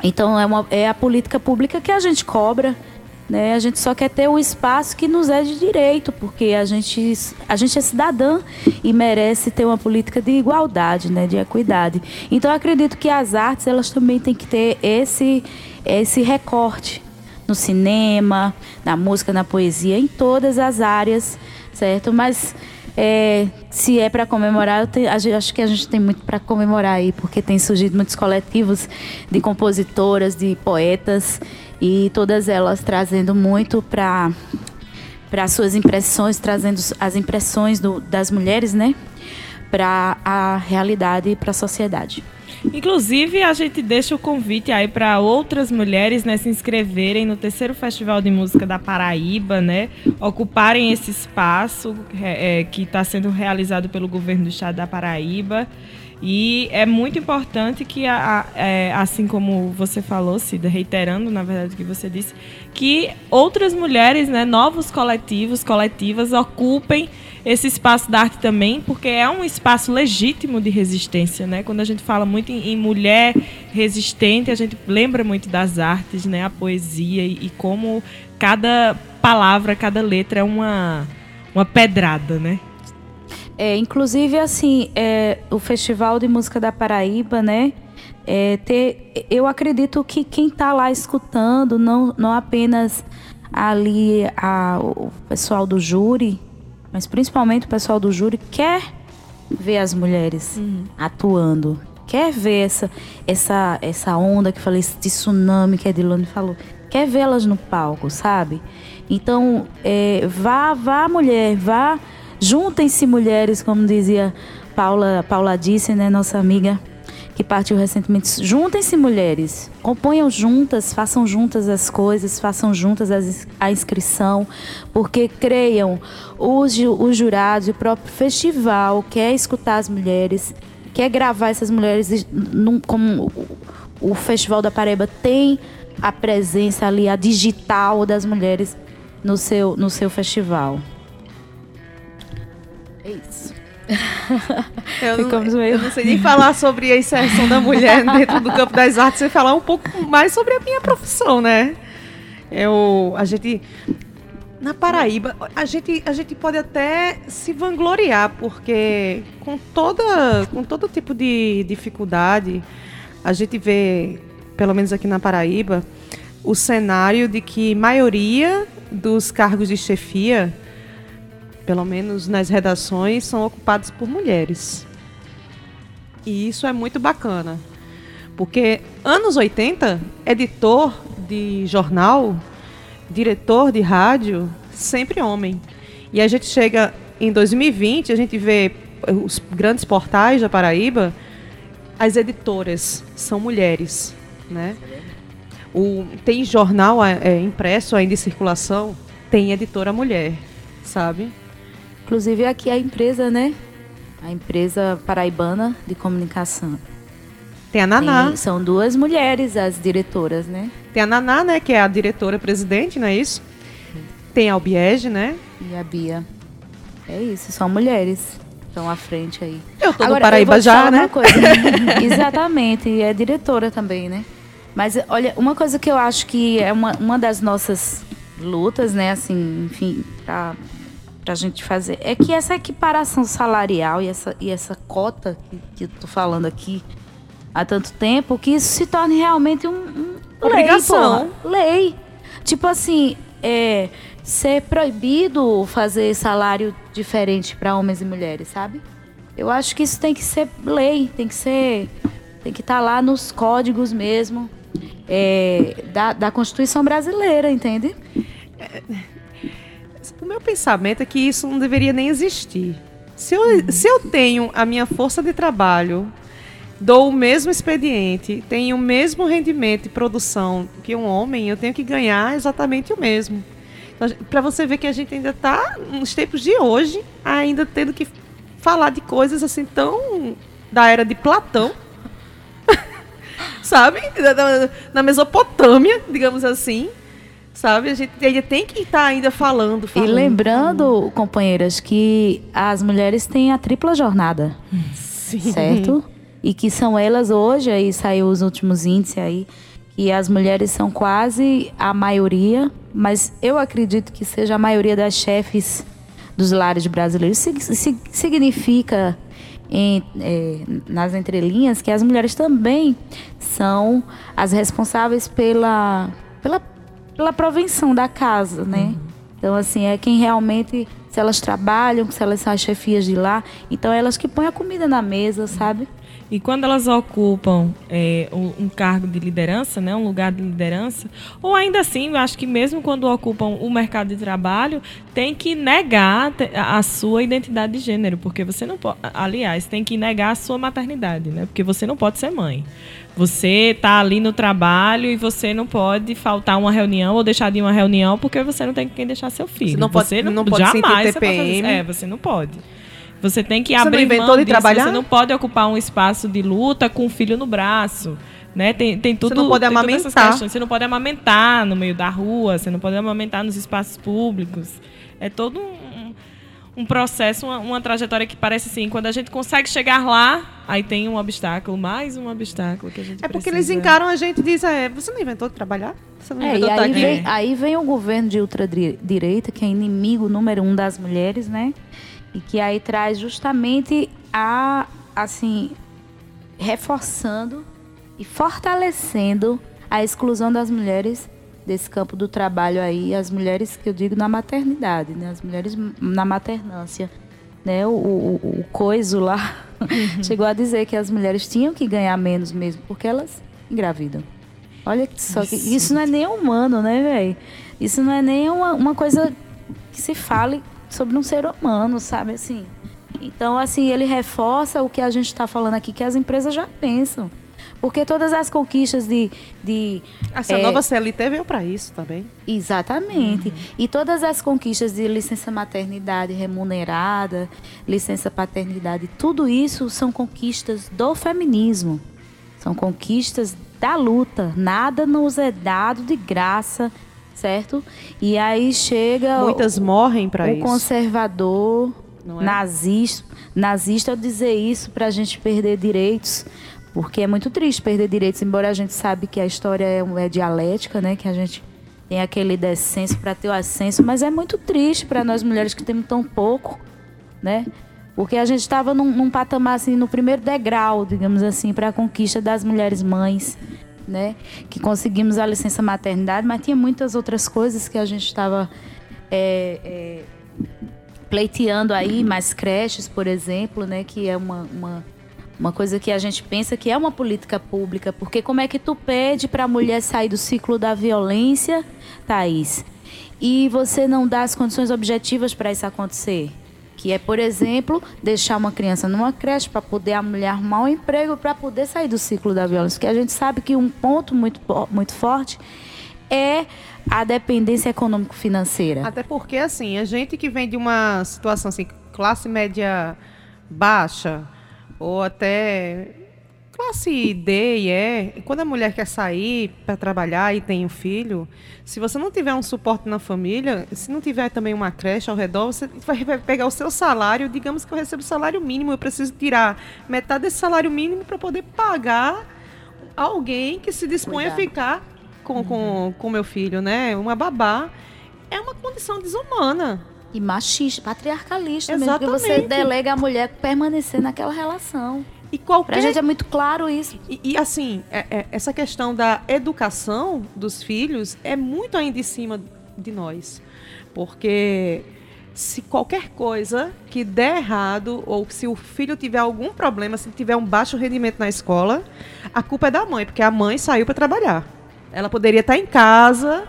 [0.00, 2.76] Então é, uma, é a política pública que a gente cobra,
[3.28, 3.54] né?
[3.54, 7.16] A gente só quer ter o espaço que nos é de direito, porque a gente,
[7.48, 8.40] a gente é cidadã
[8.82, 11.26] e merece ter uma política de igualdade, né?
[11.26, 12.02] De equidade.
[12.30, 15.42] Então acredito que as artes elas também têm que ter esse
[15.84, 17.02] esse recorte
[17.46, 18.54] no cinema,
[18.84, 21.38] na música, na poesia, em todas as áreas,
[21.74, 22.10] certo?
[22.10, 22.54] Mas
[22.96, 27.12] é, se é para comemorar, te- acho que a gente tem muito para comemorar aí,
[27.12, 28.88] porque tem surgido muitos coletivos
[29.30, 31.40] de compositoras, de poetas,
[31.80, 34.30] e todas elas trazendo muito para
[35.30, 38.94] para suas impressões, trazendo as impressões do- das mulheres, né,
[39.68, 42.22] para a realidade e para a sociedade.
[42.72, 47.74] Inclusive, a gente deixa o convite aí para outras mulheres né, se inscreverem no terceiro
[47.74, 49.88] Festival de Música da Paraíba, né?
[50.18, 55.66] Ocuparem esse espaço é, é, que está sendo realizado pelo governo do estado da Paraíba.
[56.26, 61.42] E é muito importante que, a- a- é, assim como você falou, Cida, reiterando, na
[61.42, 62.32] verdade, o que você disse,
[62.72, 67.10] que outras mulheres, né, novos coletivos, coletivas, ocupem
[67.44, 71.62] esse espaço da arte também, porque é um espaço legítimo de resistência, né?
[71.62, 73.34] Quando a gente fala muito em, em mulher
[73.70, 76.42] resistente, a gente lembra muito das artes, né?
[76.42, 78.02] A poesia e, e como
[78.38, 81.06] cada palavra, cada letra é uma,
[81.54, 82.58] uma pedrada, né?
[83.56, 87.72] É, inclusive, assim, é, o Festival de Música da Paraíba, né?
[88.26, 93.04] é, ter, eu acredito que quem está lá escutando, não, não apenas
[93.52, 96.40] ali a, o pessoal do júri,
[96.92, 98.82] mas principalmente o pessoal do júri, quer
[99.50, 100.60] ver as mulheres
[100.96, 101.78] atuando.
[102.06, 102.90] Quer ver essa,
[103.26, 106.56] essa, essa onda que falei, esse tsunami que a Edilane falou.
[106.90, 108.62] Quer vê-las no palco, sabe?
[109.08, 111.98] Então, é, vá, vá, mulher, vá.
[112.44, 114.34] Juntem-se, mulheres, como dizia
[114.76, 116.78] Paula, Paula disse, né, nossa amiga
[117.34, 118.44] que partiu recentemente.
[118.44, 119.70] Juntem-se, mulheres.
[119.82, 124.46] Componham juntas, façam juntas as coisas, façam juntas as- a inscrição,
[124.92, 125.98] porque creiam,
[126.38, 130.54] os, os jurados, o próprio festival quer escutar as mulheres,
[130.92, 133.32] quer gravar essas mulheres, num, como
[134.02, 135.58] o, Festival da Paraíba tem
[136.02, 138.76] a presença ali, a digital das mulheres
[139.24, 140.78] no seu, no seu festival.
[143.04, 143.54] É isso.
[145.02, 148.40] Eu não, Ficamos meio- eu não sei nem falar sobre a inserção da mulher dentro
[148.40, 151.74] do campo das artes sem falar um pouco mais sobre a minha profissão, né?
[152.50, 153.60] Eu, a gente
[154.60, 160.88] na Paraíba, a gente, a gente pode até se vangloriar porque com toda com todo
[160.88, 162.62] tipo de dificuldade,
[163.22, 164.18] a gente vê,
[164.56, 165.84] pelo menos aqui na Paraíba,
[166.42, 170.50] o cenário de que maioria dos cargos de chefia
[171.66, 174.86] pelo menos nas redações, são ocupados por mulheres.
[176.26, 177.58] E isso é muito bacana.
[178.36, 180.92] Porque anos 80, editor
[181.28, 182.36] de jornal,
[183.10, 185.60] diretor de rádio, sempre homem.
[186.12, 188.72] E a gente chega em 2020, a gente vê
[189.06, 191.12] os grandes portais da Paraíba,
[191.98, 194.14] as editoras são mulheres,
[194.50, 194.76] né?
[195.72, 198.96] O, tem jornal é, impresso ainda em circulação,
[199.30, 200.32] tem editora mulher,
[200.82, 201.32] sabe?
[202.04, 203.54] Inclusive aqui a empresa, né?
[204.22, 206.78] A empresa paraibana de comunicação.
[207.72, 208.26] Tem a Naná.
[208.28, 210.70] Tem- são duas mulheres as diretoras, né?
[210.92, 213.42] Tem a Naná, né, que é a diretora-presidente, não é isso?
[214.32, 215.34] Tem a Albiege, né?
[215.60, 216.24] E a Bia.
[217.08, 218.38] É isso, são mulheres.
[218.68, 219.60] Estão à frente aí.
[219.80, 221.08] Eu tô no Agora, Paraíba vou te já, né?
[222.02, 224.24] Exatamente, e é diretora também, né?
[224.74, 228.02] Mas olha, uma coisa que eu acho que é uma, uma das nossas
[228.40, 229.12] lutas, né?
[229.12, 230.04] Assim, enfim,
[231.24, 235.58] pra pra gente fazer é que essa equiparação salarial e essa, e essa cota que,
[235.74, 236.82] que eu tô falando aqui
[237.54, 241.30] há tanto tempo, que isso se torne realmente um, um Obrigação.
[241.42, 241.96] Lei, lei.
[242.44, 243.88] Tipo assim, é,
[244.22, 248.82] ser proibido fazer salário diferente para homens e mulheres, sabe?
[249.36, 251.88] Eu acho que isso tem que ser lei, tem que ser.
[252.42, 254.50] Tem que estar lá nos códigos mesmo
[255.08, 257.96] é, da, da Constituição brasileira, entende?
[260.20, 262.76] O meu pensamento é que isso não deveria nem existir.
[263.16, 263.42] Se eu,
[263.72, 266.12] se eu tenho a minha força de trabalho,
[266.80, 271.72] dou o mesmo expediente, tenho o mesmo rendimento e produção que um homem, eu tenho
[271.72, 273.42] que ganhar exatamente o mesmo.
[273.94, 277.92] Então, para você ver que a gente ainda está nos tempos de hoje, ainda tendo
[277.92, 278.06] que
[278.58, 280.36] falar de coisas assim tão
[280.72, 281.70] da era de Platão,
[283.62, 284.00] sabe?
[284.20, 286.88] Da- Na Mesopotâmia, digamos assim,
[287.54, 287.88] sabe?
[287.90, 290.12] A gente ainda tem que estar ainda falando, E falando.
[290.12, 294.54] lembrando, companheiras, que as mulheres têm a tripla jornada,
[294.92, 295.38] Sim.
[295.40, 296.04] certo?
[296.42, 299.46] E que são elas hoje, aí saiu os últimos índices aí,
[299.96, 305.14] que as mulheres são quase a maioria, mas eu acredito que seja a maioria das
[305.14, 305.86] chefes
[306.36, 307.38] dos lares brasileiros.
[307.38, 309.16] Sig- sig- significa,
[309.70, 312.94] em, eh, nas entrelinhas, que as mulheres também
[313.38, 314.02] são
[314.36, 316.10] as responsáveis pela,
[316.42, 316.60] pela,
[317.16, 318.94] pela provenção da casa, né?
[319.38, 323.44] Então, assim, é quem realmente, se elas trabalham, se elas são as chefias de lá,
[323.70, 325.86] então é elas que põem a comida na mesa, sabe?
[326.30, 331.08] E quando elas ocupam é, um, cargo de liderança, né, um lugar de liderança,
[331.42, 335.54] ou ainda assim, eu acho que mesmo quando ocupam o mercado de trabalho, tem que
[335.54, 340.34] negar a sua identidade de gênero, porque você não pode, aliás, tem que negar a
[340.34, 341.44] sua maternidade, né?
[341.46, 342.64] Porque você não pode ser mãe.
[343.16, 347.58] Você tá ali no trabalho e você não pode faltar uma reunião ou deixar de
[347.58, 349.72] ir uma reunião porque você não tem quem deixar seu filho.
[349.72, 351.68] Você não pode- não pode sentir jamais você pode TPM.
[351.68, 352.58] É, você não pode.
[353.22, 354.46] Você tem que Você não abrir mão de disso.
[354.46, 354.84] trabalhar?
[354.84, 358.18] Você não pode ocupar um espaço de luta com o filho no braço.
[358.54, 358.72] Né?
[358.72, 359.34] Tem, tem tudo.
[359.34, 360.36] não pode amamentar.
[360.36, 364.80] Você não pode amamentar no meio da rua, você não pode amamentar nos espaços públicos.
[365.20, 365.93] É todo um,
[366.76, 370.82] um processo, uma, uma trajetória que parece assim, quando a gente consegue chegar lá, aí
[370.82, 374.16] tem um obstáculo, mais um obstáculo que a gente É porque precisa- eles encaram a
[374.16, 375.94] gente e dizem, é, você não inventou de trabalhar?
[376.18, 377.00] Você não É, inventou e aí aqui?
[377.00, 381.72] vem, aí vem o governo de ultradireita, que é inimigo número um das mulheres, né?
[382.34, 385.70] E que aí traz justamente a, assim,
[386.58, 387.64] reforçando
[388.18, 389.60] e fortalecendo
[389.90, 391.28] a exclusão das mulheres
[391.66, 395.30] desse campo do trabalho aí, as mulheres que eu digo na maternidade, né?
[395.30, 397.10] As mulheres na maternância,
[397.64, 397.86] né?
[397.86, 399.56] O, o, o coiso lá
[400.22, 404.22] chegou a dizer que as mulheres tinham que ganhar menos mesmo, porque elas engravidam.
[404.86, 407.36] Olha só que isso não é nem humano, né, velho?
[407.80, 409.32] Isso não é nem uma, uma coisa
[409.90, 412.66] que se fale sobre um ser humano, sabe assim?
[413.20, 416.66] Então, assim, ele reforça o que a gente está falando aqui, que as empresas já
[416.66, 417.30] pensam.
[417.84, 419.30] Porque todas as conquistas de.
[419.62, 420.00] de
[420.34, 422.24] Essa é, nova CLT veio para isso também.
[422.48, 423.52] Exatamente.
[423.76, 427.46] E todas as conquistas de licença maternidade remunerada,
[427.86, 432.00] licença paternidade, tudo isso são conquistas do feminismo.
[432.58, 434.50] São conquistas da luta.
[434.56, 436.90] Nada nos é dado de graça,
[437.34, 437.84] certo?
[438.18, 440.60] E aí chega o- Muitas morrem para o isso.
[440.62, 441.92] conservador,
[442.24, 442.44] Não é?
[442.46, 443.24] nazista,
[443.54, 446.46] nazista ao dizer isso para a gente perder direitos,
[446.94, 450.28] porque é muito triste perder direitos, embora a gente sabe que a história é, é
[450.28, 451.16] dialética, né?
[451.16, 451.62] Que a gente
[452.08, 455.82] tem aquele descenso para ter o ascenso, mas é muito triste para nós mulheres que
[455.82, 456.78] temos tão pouco,
[457.42, 457.66] né?
[458.14, 461.92] Porque a gente estava num, num patamar assim, no primeiro degrau, digamos assim, para a
[461.92, 463.58] conquista das mulheres mães,
[464.06, 464.36] né?
[464.70, 468.70] Que conseguimos a licença maternidade, mas tinha muitas outras coisas que a gente estava
[469.32, 470.22] é, é,
[471.28, 474.04] pleiteando aí, mais creches, por exemplo, né?
[474.04, 475.04] Que é uma, uma,
[475.58, 478.78] uma coisa que a gente pensa que é uma política pública, porque como é que
[478.78, 481.84] tu pede para a mulher sair do ciclo da violência,
[482.26, 482.84] Thaís,
[483.40, 486.50] e você não dá as condições objetivas para isso acontecer?
[486.96, 490.88] Que é, por exemplo, deixar uma criança numa creche para poder a mulher arrumar um
[490.88, 492.98] emprego para poder sair do ciclo da violência.
[492.98, 494.60] Porque a gente sabe que um ponto muito,
[494.90, 495.58] muito forte
[496.30, 496.66] é
[497.10, 499.06] a dependência econômico-financeira.
[499.06, 503.16] Até porque, assim, a gente que vem de uma situação assim, classe média
[503.68, 504.48] baixa,
[505.04, 506.08] ou até
[506.72, 511.46] classe D e E, quando a mulher quer sair para trabalhar e tem um filho,
[511.84, 515.36] se você não tiver um suporte na família, se não tiver também uma creche ao
[515.36, 519.32] redor, você vai pegar o seu salário, digamos que eu recebo salário mínimo, eu preciso
[519.32, 519.78] tirar
[520.08, 522.46] metade desse salário mínimo para poder pagar
[523.14, 525.02] alguém que se dispõe a ficar
[525.44, 527.14] com o com, com meu filho, né?
[527.14, 527.90] Uma babá.
[528.50, 530.00] É uma condição desumana,
[530.34, 532.68] E machista, patriarcalista mesmo, porque você Exatamente.
[532.68, 535.24] delega a mulher permanecer naquela relação.
[535.52, 537.16] E qualquer Pra gente é muito claro isso.
[537.28, 542.22] E, e, assim, é- é- essa questão da educação dos filhos é muito ainda em
[542.24, 542.60] cima
[542.98, 543.62] de nós.
[544.12, 545.02] Porque
[545.54, 550.56] se qualquer coisa que der errado, ou se o filho tiver algum problema, se tiver
[550.56, 552.02] um baixo rendimento na escola,
[552.52, 554.66] a culpa é da mãe, porque a mãe saiu para trabalhar.
[555.12, 556.66] Ela poderia estar em casa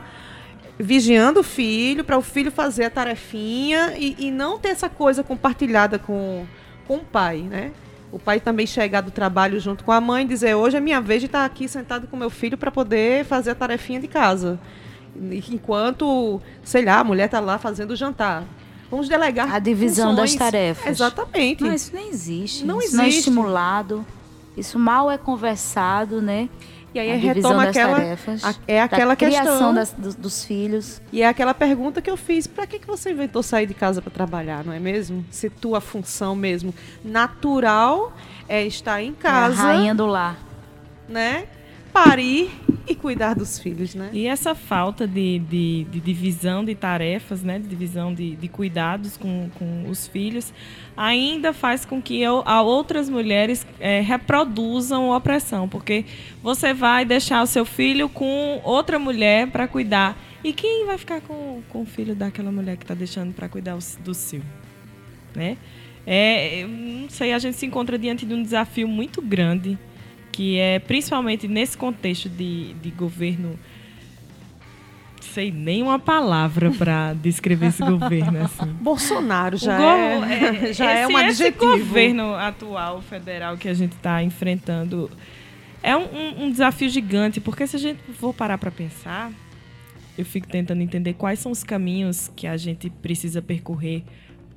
[0.78, 5.24] vigiando o filho, para o filho fazer a tarefinha e, e não ter essa coisa
[5.24, 6.46] compartilhada com,
[6.88, 7.72] com o pai, né?
[8.12, 11.02] O pai também chegar do trabalho junto com a mãe e dizer: hoje é minha
[11.02, 14.60] vez de estar aqui sentado com meu filho para poder fazer a tarefinha de casa.
[15.32, 18.44] E- Enquanto, sei lá, a mulher está lá fazendo o jantar.
[18.90, 20.52] Vamos delegar A divisão das funções.
[20.52, 20.88] tarefas.
[20.88, 21.64] Exatamente.
[21.64, 22.66] Não, isso não existe.
[22.66, 23.20] Não isso não é existe.
[23.30, 24.06] estimulado.
[24.56, 26.48] Isso mal é conversado, né?
[26.96, 30.16] E aí a retoma das aquela- tarefas, a- é aquela da criação questão- das- dos,
[30.16, 31.02] dos filhos.
[31.12, 34.02] E é aquela pergunta que eu fiz: para que, que você inventou sair de casa
[34.02, 35.26] para trabalhar, não é mesmo?
[35.30, 36.74] Se tua função mesmo
[37.04, 38.14] natural
[38.48, 40.38] é estar em casa, A rainha do lar.
[41.10, 41.46] né?
[41.94, 42.52] Parir
[42.88, 44.10] e cuidar dos filhos, né?
[44.12, 49.16] E essa falta de, de, de divisão de tarefas, né, de divisão de, de cuidados
[49.16, 50.54] com, com os filhos,
[50.96, 56.06] ainda faz com que eu, a outras mulheres eh, reproduzam a opressão, porque
[56.42, 60.18] você vai deixar o seu filho com outra mulher para cuidar.
[60.44, 63.78] E quem vai ficar com, com o filho daquela mulher que está deixando para cuidar
[64.04, 64.42] do seu?
[65.36, 65.58] Né?
[66.06, 69.78] É, não sei, a gente se encontra diante de um desafio muito grande,
[70.32, 73.58] que é principalmente nesse contexto de, de governo.
[75.34, 78.66] Sei nem uma palavra para descrever esse governo assim.
[78.82, 81.78] Bolsonaro já go- é, já é esse- um esse adjetivo.
[81.78, 85.10] governo atual federal que a gente está enfrentando
[85.84, 89.32] é um, um- um desafio gigante, porque se a gente for parar para pensar,
[90.18, 94.04] eu fico tentando entender quais são os caminhos que a gente precisa percorrer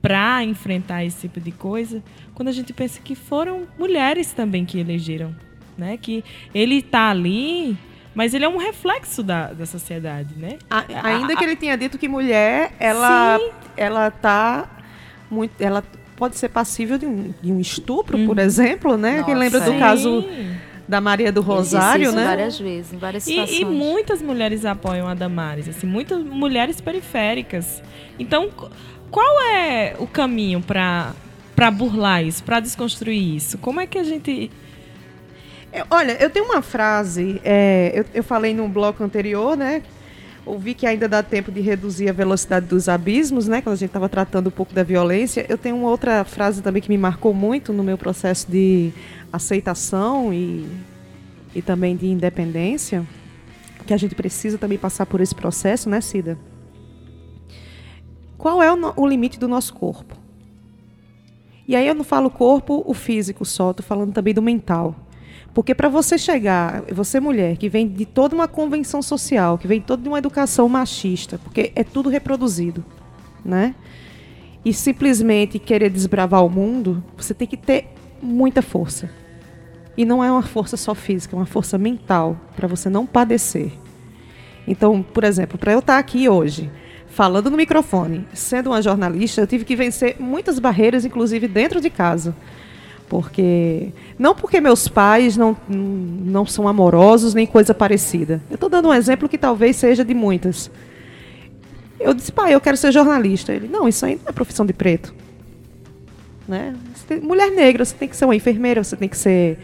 [0.01, 2.03] para enfrentar esse tipo de coisa,
[2.35, 5.35] quando a gente pensa que foram mulheres também que elegeram,
[5.77, 5.97] né?
[5.97, 6.23] Que
[6.55, 7.77] ele está ali,
[8.19, 10.59] mas ele é um reflexo da, da sociedade, né?
[10.69, 13.39] A- ainda que ele tenha dito que mulher, ela,
[13.77, 14.69] ela tá
[15.31, 15.85] muito, ela
[16.17, 19.23] pode ser passível de um, de um estupro, por exemplo, né?
[19.23, 19.79] Quem Nossa, lembra do sim.
[19.79, 20.25] caso
[20.89, 22.25] da Maria do Rosário, isso né?
[22.25, 23.61] várias vezes, em várias E, situações.
[23.61, 27.81] e muitas mulheres apoiam a Damares, assim, muitas mulheres periféricas.
[28.19, 28.69] Então, qu-
[29.13, 31.13] qual é o caminho para
[31.55, 33.59] para burlar isso, para desconstruir isso?
[33.59, 34.51] Como é que a gente
[35.91, 39.83] olha, eu tenho uma frase, é, eu, eu falei no bloco anterior, né?
[40.47, 43.61] Ouvi que ainda dá tempo de reduzir a velocidade dos abismos, né?
[43.61, 45.45] Quando a gente estava tratando um pouco da violência.
[45.47, 48.91] Eu tenho uma outra frase também que me marcou muito no meu processo de
[49.31, 50.67] aceitação e,
[51.55, 53.07] e também de independência,
[53.87, 56.39] que a gente precisa também passar por esse processo, né, Cida?
[58.39, 60.17] Qual é o, o limite do nosso corpo?
[61.67, 64.97] E aí eu não falo corpo, o físico só, estou falando também do mental.
[65.55, 69.81] Porque para você chegar, você mulher, que vem de toda uma convenção social, que vem
[69.81, 72.85] toda de uma educação machista, porque é tudo reproduzido,
[73.45, 73.75] né?
[74.65, 77.89] E simplesmente querer desbravar o mundo, você tem que ter
[78.23, 79.11] muita força.
[79.97, 83.73] E não é uma força só física, é uma força mental, para você não padecer.
[84.67, 86.71] Então, por exemplo, para eu estar aqui hoje,
[87.09, 91.91] falando no microfone, sendo uma jornalista, eu tive que vencer muitas barreiras, inclusive dentro de
[91.91, 92.37] casa.
[93.09, 93.91] Porque.
[94.19, 98.43] Não porque meus pais não, não são amorosos nem coisa parecida.
[98.51, 100.71] Eu estou dando um exemplo que talvez seja de muitas.
[101.99, 103.53] Eu disse, pai, eu quero ser jornalista.
[103.53, 105.15] Ele, não, isso aí não é profissão de preto.
[106.47, 106.75] Né?
[107.23, 109.59] Mulher negra, você tem que ser uma enfermeira, você tem que ser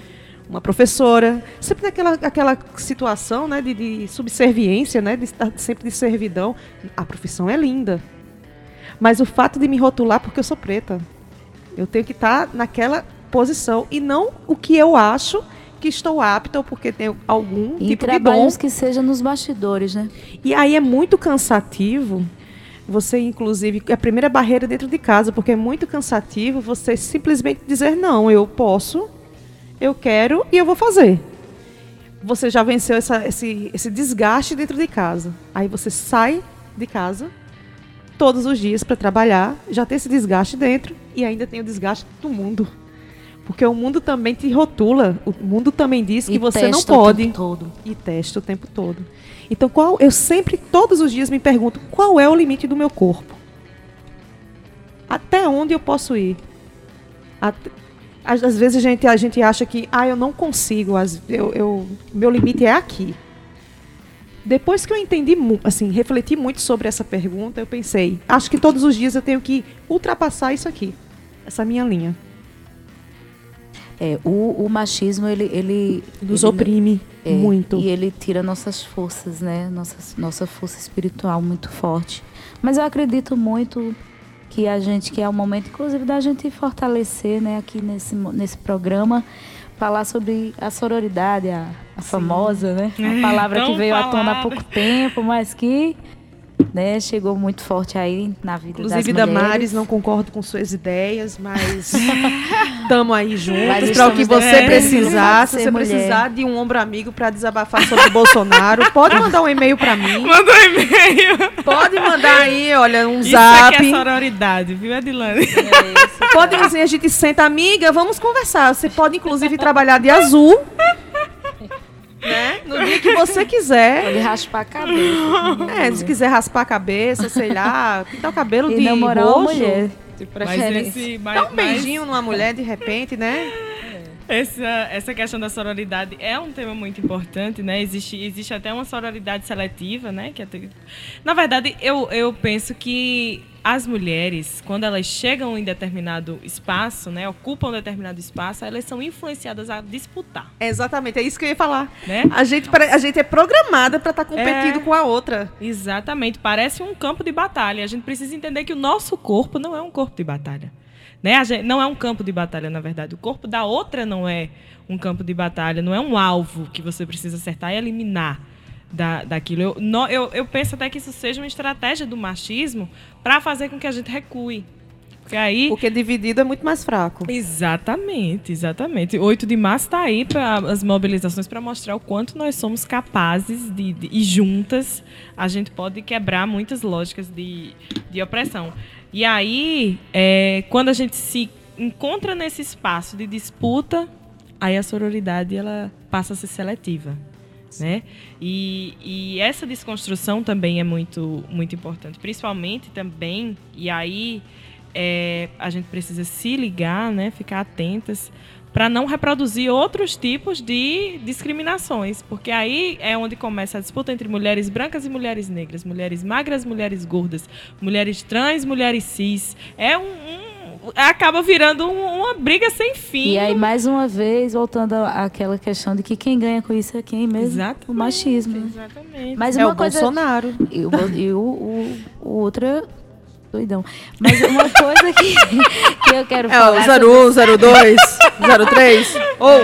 [0.48, 1.42] uma professora.
[1.60, 6.56] Sempre naquela aquela situação né, de, de subserviência, né, de estar sempre de servidão.
[6.96, 8.02] A profissão é linda.
[8.98, 10.98] Mas o fato de me rotular porque eu sou preta.
[11.76, 13.04] Eu tenho que estar naquela
[13.38, 15.42] posição e não o que eu acho
[15.80, 18.48] que estou apta ou porque tenho algum Em tipo de dom.
[18.56, 20.08] que seja nos bastidores, né?
[20.44, 22.24] E aí é muito cansativo.
[22.88, 27.62] Você, inclusive, é a primeira barreira dentro de casa, porque é muito cansativo você simplesmente
[27.66, 29.08] dizer não, eu posso,
[29.80, 31.18] eu quero e eu vou fazer.
[32.22, 35.34] Você já venceu essa- esse, esse desgaste dentro de casa.
[35.54, 36.40] Aí você sai
[36.76, 37.30] de casa
[38.16, 42.06] todos os dias para trabalhar, já tem esse desgaste dentro e ainda tem o desgaste
[42.22, 42.66] do mundo.
[43.46, 46.92] Porque o mundo também te rotula, o mundo também diz que E você não testa
[46.92, 47.22] o pode.
[47.24, 47.72] tempo todo.
[47.84, 49.04] E testa o tempo todo.
[49.50, 52.88] Então, qual eu sempre, todos os dias, me pergunto qual é o limite do meu
[52.88, 53.34] corpo?
[55.08, 56.36] Até onde eu posso ir?
[57.40, 57.70] Até-
[58.24, 61.86] às, vezes a gente, a gente acha que, ah, eu não consigo, as- eu, eu-
[62.12, 63.14] meu limite é aqui.
[64.46, 68.82] depois que eu entendi, assim, refleti muito sobre essa pergunta, eu pensei, acho que todos
[68.84, 70.94] os dias eu tenho que ultrapassar isso aqui,
[71.46, 72.14] essa minha linha.
[74.00, 75.44] É, o, o machismo, ele...
[75.52, 77.76] ele Nos ele- oprime é, muito.
[77.76, 79.68] E ele tira nossas forças, né?
[79.72, 82.22] Nossa, nossa força espiritual muito forte.
[82.60, 83.94] Mas eu acredito muito
[84.50, 88.56] que a gente, que é o momento, inclusive, da gente fortalecer, né, aqui nesse, nesse
[88.56, 89.24] programa,
[89.76, 92.92] falar sobre a sororidade, a, a famosa, né?
[92.98, 95.96] A palavra que veio à tona há pouco tempo, mas que
[96.72, 99.42] né, chegou muito forte aí na vida Inclusive, das mulheres.
[99.42, 101.94] Damares, não concordo com suas ideias, mas
[102.82, 104.66] estamos aí juntos para o que você bem.
[104.66, 105.46] precisar.
[105.46, 105.86] Se você mulher.
[105.86, 109.94] precisar de um ombro amigo para desabafar sobre o Bolsonaro, pode mandar um e-mail para
[109.94, 110.18] mim.
[110.18, 111.38] Manda um e-mail.
[111.64, 113.74] Pode mandar aí, olha, um Isso zap.
[113.76, 115.46] aqui é sororidade, viu, Adilane?
[116.32, 118.74] Pode assim, a gente senta, amiga, vamos conversar.
[118.74, 120.60] Você pode, inclusive, trabalhar de azul.
[122.24, 122.60] Né?
[122.64, 124.04] No dia que você quiser.
[124.04, 125.72] Pode raspar a cabeça.
[125.78, 129.32] É, se quiser raspar a cabeça, sei lá, pintar o cabelo E de namorar uma
[129.34, 129.54] roxo.
[129.54, 129.90] mulher.
[130.16, 133.50] De Mas esse, mas, Dá um mas beijinho numa mulher de repente, né?
[134.28, 137.80] Essa, essa questão da sororidade é um tema muito importante, né?
[137.82, 140.32] Existe, existe até uma sororidade seletiva, né?
[140.34, 140.68] Que até-
[141.24, 147.26] Na verdade, eu, eu penso que as mulheres, quando elas chegam em determinado espaço, né?
[147.28, 151.56] Ocupam um determinado espaço, elas são influenciadas a disputar, Exatamente, é isso que eu ia
[151.56, 151.90] falar.
[152.06, 152.24] né?
[152.30, 154.82] A gente, a gente é programada para estar competindo É.
[154.82, 155.50] com a outra.
[155.60, 157.82] Exatamente, parece um campo de batalha.
[157.82, 160.70] A gente precisa entender que o nosso corpo não é um corpo de batalha.
[161.22, 161.42] Né?
[161.44, 163.14] Gente, não é um campo de batalha, na verdade.
[163.14, 164.48] O corpo da outra não é
[164.88, 168.40] um campo de batalha, não é um alvo que você precisa acertar e eliminar
[168.92, 169.62] da, daquilo.
[169.62, 172.88] Eu, no- eu, eu penso até que isso seja uma estratégia do machismo
[173.22, 174.64] para fazer com que a gente recue.
[175.22, 175.68] Porque aí.
[175.70, 177.24] Porque dividido é muito mais fraco.
[177.30, 179.18] Exatamente, exatamente.
[179.18, 183.74] 8 de março está aí para as mobilizações para mostrar o quanto nós somos capazes
[183.74, 185.02] de, de- e juntas
[185.34, 187.72] a gente pode quebrar muitas lógicas de,
[188.10, 188.70] de opressão.
[189.14, 194.08] E aí, é, quando a gente se encontra nesse espaço de disputa,
[194.60, 197.16] aí a sororidade ela passa a ser seletiva.
[197.78, 198.02] Né?
[198.40, 204.42] E, e essa desconstrução também é muito, muito importante, principalmente também, e aí
[204.92, 208.32] é, a gente precisa se ligar, né, ficar atentas
[208.74, 214.28] para não reproduzir outros tipos de discriminações, porque aí é onde começa a disputa entre
[214.28, 217.48] mulheres brancas e mulheres negras, mulheres magras, mulheres gordas,
[217.80, 219.56] mulheres trans, mulheres cis.
[219.78, 223.34] É um, um- acaba virando um- uma briga sem fim.
[223.34, 227.02] E aí, mais uma vez, voltando àquela questão de que quem ganha com isso é
[227.02, 227.46] quem mesmo?
[227.60, 228.56] Exatamente, O machismo.
[228.66, 229.36] Exatamente.
[229.36, 230.00] Mas É uma o coisa...
[230.00, 230.52] Bolsonaro.
[230.70, 232.82] E o, e o, o, o outro é
[233.54, 233.84] doidão.
[234.18, 237.02] Mas uma coisa que, que eu quero É falar...
[237.02, 238.00] o 01, 02,
[238.68, 239.14] 03.
[239.38, 239.62] Ou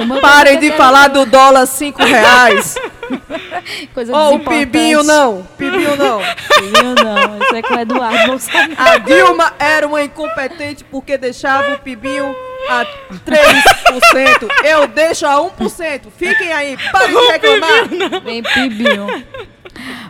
[0.00, 2.74] Uma parem de falar do dólar 5 reais.
[3.94, 4.40] Coisa Ou o.
[4.40, 5.46] Pibinho não.
[5.56, 6.20] Pibinho não.
[6.20, 7.38] Pibinho não.
[7.38, 8.74] Isso é com o Eduardo Bolsonaro.
[8.78, 12.34] A Dilma era uma incompetente porque deixava o Pibinho
[12.68, 12.84] a
[13.26, 14.48] 3%.
[14.64, 16.00] Eu deixo a 1%.
[16.16, 18.20] Fiquem aí, parem de reclamar.
[18.24, 19.06] Bem pibinho.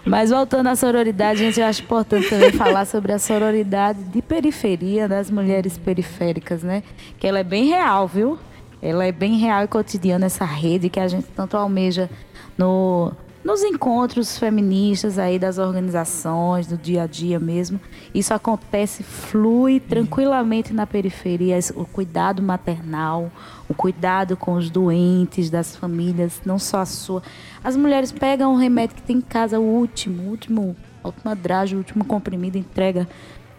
[0.05, 5.09] Mas voltando à sororidade, gente, eu acho importante também falar sobre a sororidade de periferia
[5.09, 6.83] das mulheres periféricas, né?
[7.19, 8.39] Que ela é bem real, viu?
[8.83, 12.11] Ela é bem real e cotidiana, essa rede que a gente tanto almeja
[12.57, 13.13] no,
[13.45, 17.79] nos encontros feministas aí das organizações, do dia a dia mesmo.
[18.15, 21.59] Isso acontece, flui tranquilamente na periferia.
[21.75, 23.31] O cuidado maternal,
[23.69, 27.23] o cuidado com os doentes das famílias, não só a sua.
[27.63, 31.37] As mulheres pegam o remédio que tem em casa, o último, o último, a última
[31.37, 33.07] dragem, o último comprimido, entrega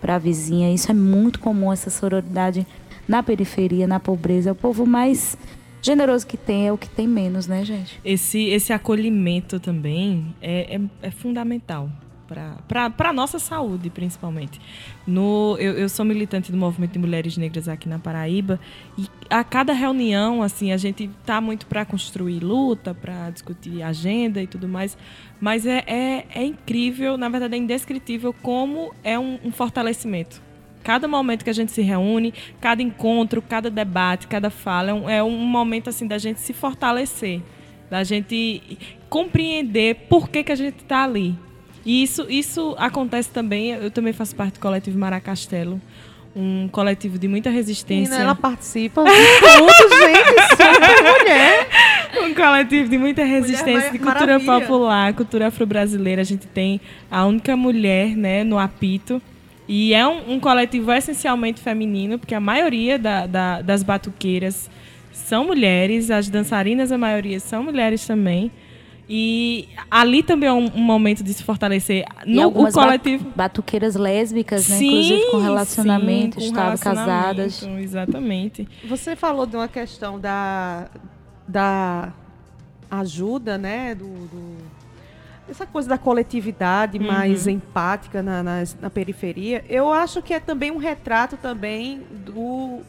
[0.01, 0.73] para a vizinha.
[0.73, 2.65] Isso é muito comum, essa sororidade
[3.07, 4.49] na periferia, na pobreza.
[4.49, 5.37] É o povo mais
[5.85, 7.99] generoso que tem, é o que tem menos, né, gente?
[8.03, 11.89] esse, esse acolhimento também é, é, é fundamental
[12.27, 14.59] para a nossa saúde, principalmente.
[15.05, 18.59] No, eu, eu sou militante do movimento de mulheres negras aqui na Paraíba
[18.97, 24.41] e a cada reunião, assim, a gente tá muito para construir luta, para discutir agenda
[24.41, 24.97] e tudo mais,
[25.39, 30.41] mas é, é, é incrível, na verdade é indescritível como é um, um fortalecimento.
[30.85, 32.31] Cada momento que a gente se reúne,
[32.61, 36.53] cada encontro, cada debate, cada fala, é um, é um momento assim da gente se
[36.53, 37.41] fortalecer,
[37.89, 38.77] da gente
[39.09, 41.35] compreender por que, que a gente está ali.
[41.83, 45.81] E isso, isso acontece também, eu também faço parte do coletivo Maracastelo,
[46.35, 48.11] um coletivo de muita resistência.
[48.11, 50.49] Menina, ela participa de tudo, gente.
[50.51, 51.67] Super mulher.
[52.29, 54.61] um coletivo de muita resistência de cultura maravilha.
[54.61, 56.21] popular, cultura afro-brasileira.
[56.21, 56.79] A gente tem
[57.09, 59.19] a única mulher né, no apito.
[59.67, 64.69] E é um, um coletivo essencialmente feminino, porque a maioria da- da- das batuqueiras
[65.11, 68.51] são mulheres, as dançarinas, a maioria são mulheres também.
[69.07, 72.05] E ali também é um, um momento de se fortalecer.
[72.25, 73.23] E No o algumas coletivo.
[73.25, 74.77] batu- batuqueiras lésbicas, né?
[74.77, 77.63] Sim, Inclusive com relacionamento, sim, com estavam casadas.
[77.79, 78.67] Exatamente.
[78.87, 80.89] Você falou de uma questão da,
[81.47, 82.13] da
[82.89, 83.93] ajuda, né?
[83.95, 84.74] Do, do-
[85.49, 87.05] essa coisa da coletividade Uhum.
[87.07, 89.63] mais empática na, nas- na periferia.
[89.69, 92.81] Eu acho que é também um retrato também do,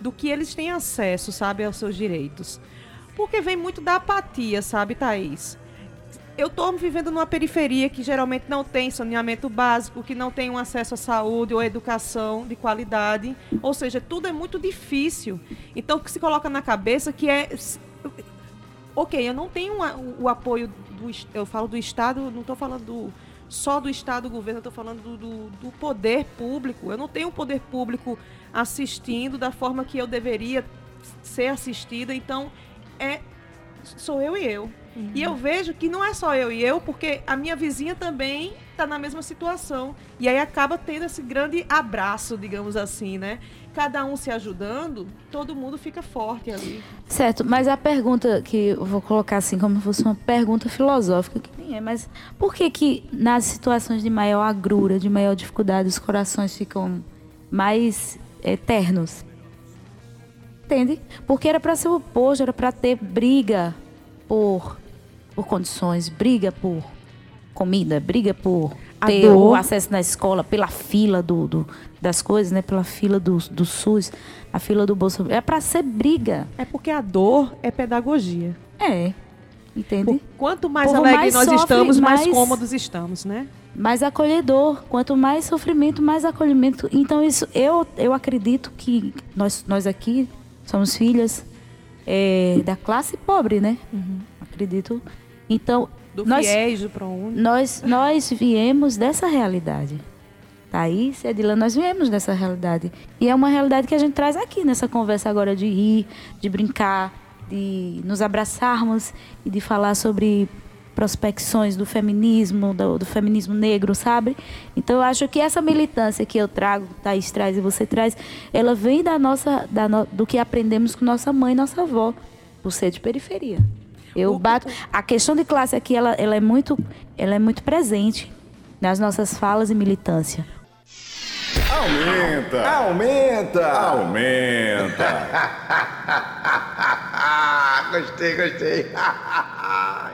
[0.00, 2.60] do que eles têm acesso, sabe, aos seus direitos.
[3.16, 5.56] Porque vem muito da apatia, sabe, Thaís?
[6.36, 10.58] Eu estou vivendo numa periferia que geralmente não tem saneamento básico, que não tem um
[10.58, 13.36] acesso à saúde ou à educação de qualidade.
[13.62, 15.38] Ou seja, tudo é muito difícil.
[15.76, 17.48] Então, o que se coloca na cabeça que é.
[18.96, 21.10] Ok, eu não tenho a- o, o apoio do.
[21.32, 23.12] Eu falo do Estado, não estou falando do-
[23.48, 26.90] só do Estado, do governo, estou falando do, do- do poder público.
[26.90, 28.18] Eu não tenho um poder público
[28.52, 30.64] assistindo da forma que eu deveria
[31.22, 32.14] ser assistida.
[32.14, 32.50] Então,
[32.98, 33.20] é
[33.82, 34.70] sou eu e eu.
[35.12, 38.54] E eu vejo que não é só eu e eu, porque a minha vizinha também
[38.70, 39.94] está na mesma situação.
[40.20, 43.40] E aí acaba tendo esse grande abraço, digamos assim, né?
[43.74, 46.82] Cada um se ajudando, todo mundo fica forte ali.
[47.08, 51.40] Certo, mas a pergunta que eu vou colocar assim como se fosse uma pergunta filosófica,
[51.40, 55.88] que nem é, mas por que que nas situações de maior agrura, de maior dificuldade,
[55.88, 57.04] os corações ficam
[57.50, 59.24] mais eternos?
[60.64, 61.00] Entende?
[61.26, 63.74] Porque era para ser o oposto, era para ter briga
[64.28, 64.78] por,
[65.34, 66.82] por condições, briga por
[67.52, 68.72] comida, briga por
[69.06, 69.36] ter dor.
[69.50, 71.68] o acesso na escola, pela fila do, do-
[72.00, 72.62] das coisas, né?
[72.62, 74.12] Pela fila do, do SUS,
[74.52, 75.24] a fila do Bolsa.
[75.28, 76.46] É para ser briga.
[76.58, 78.54] É porque a dor é pedagogia.
[78.78, 79.12] É.
[79.76, 80.04] Entende?
[80.04, 83.46] Por- quanto mais Povo alegre mais nós sofre, estamos, mais, mais- cômodos estamos, né?
[83.74, 84.84] mais acolhedor.
[84.88, 86.88] Quanto mais sofrimento, mais acolhimento.
[86.92, 90.28] Então, isso eu, eu acredito que nós, nós aqui
[90.64, 91.44] somos filhas
[92.06, 93.76] é, da classe pobre, né?
[94.40, 95.02] Acredito.
[95.50, 97.40] Então, Do nós, fiéis, do ProUni.
[97.40, 100.00] nós, nós viemos dessa realidade.
[100.70, 102.90] Thaís Edila, nós viemos dessa realidade.
[103.20, 106.06] E é uma realidade que a gente traz aqui nessa conversa agora de rir,
[106.40, 107.12] de brincar,
[107.48, 109.12] de nos abraçarmos
[109.44, 110.48] e de falar sobre
[110.94, 114.36] prospecções do feminismo, do, do feminismo negro, sabe?
[114.76, 118.16] Então eu acho que essa militância que eu trago, Thaís traz e você traz,
[118.52, 122.14] ela vem da nossa, da no- do que aprendemos com nossa mãe e nossa avó,
[122.62, 123.58] por ser de periferia.
[124.14, 124.68] Eu bato.
[124.92, 126.78] A questão de classe aqui, ela, ela é muito,
[127.16, 128.32] ela é muito presente
[128.80, 130.44] nas nossas falas e militância.
[131.70, 132.68] Aumenta!
[132.68, 133.66] Aumenta!
[133.66, 135.28] Aumenta!
[137.92, 138.92] gostei, gostei.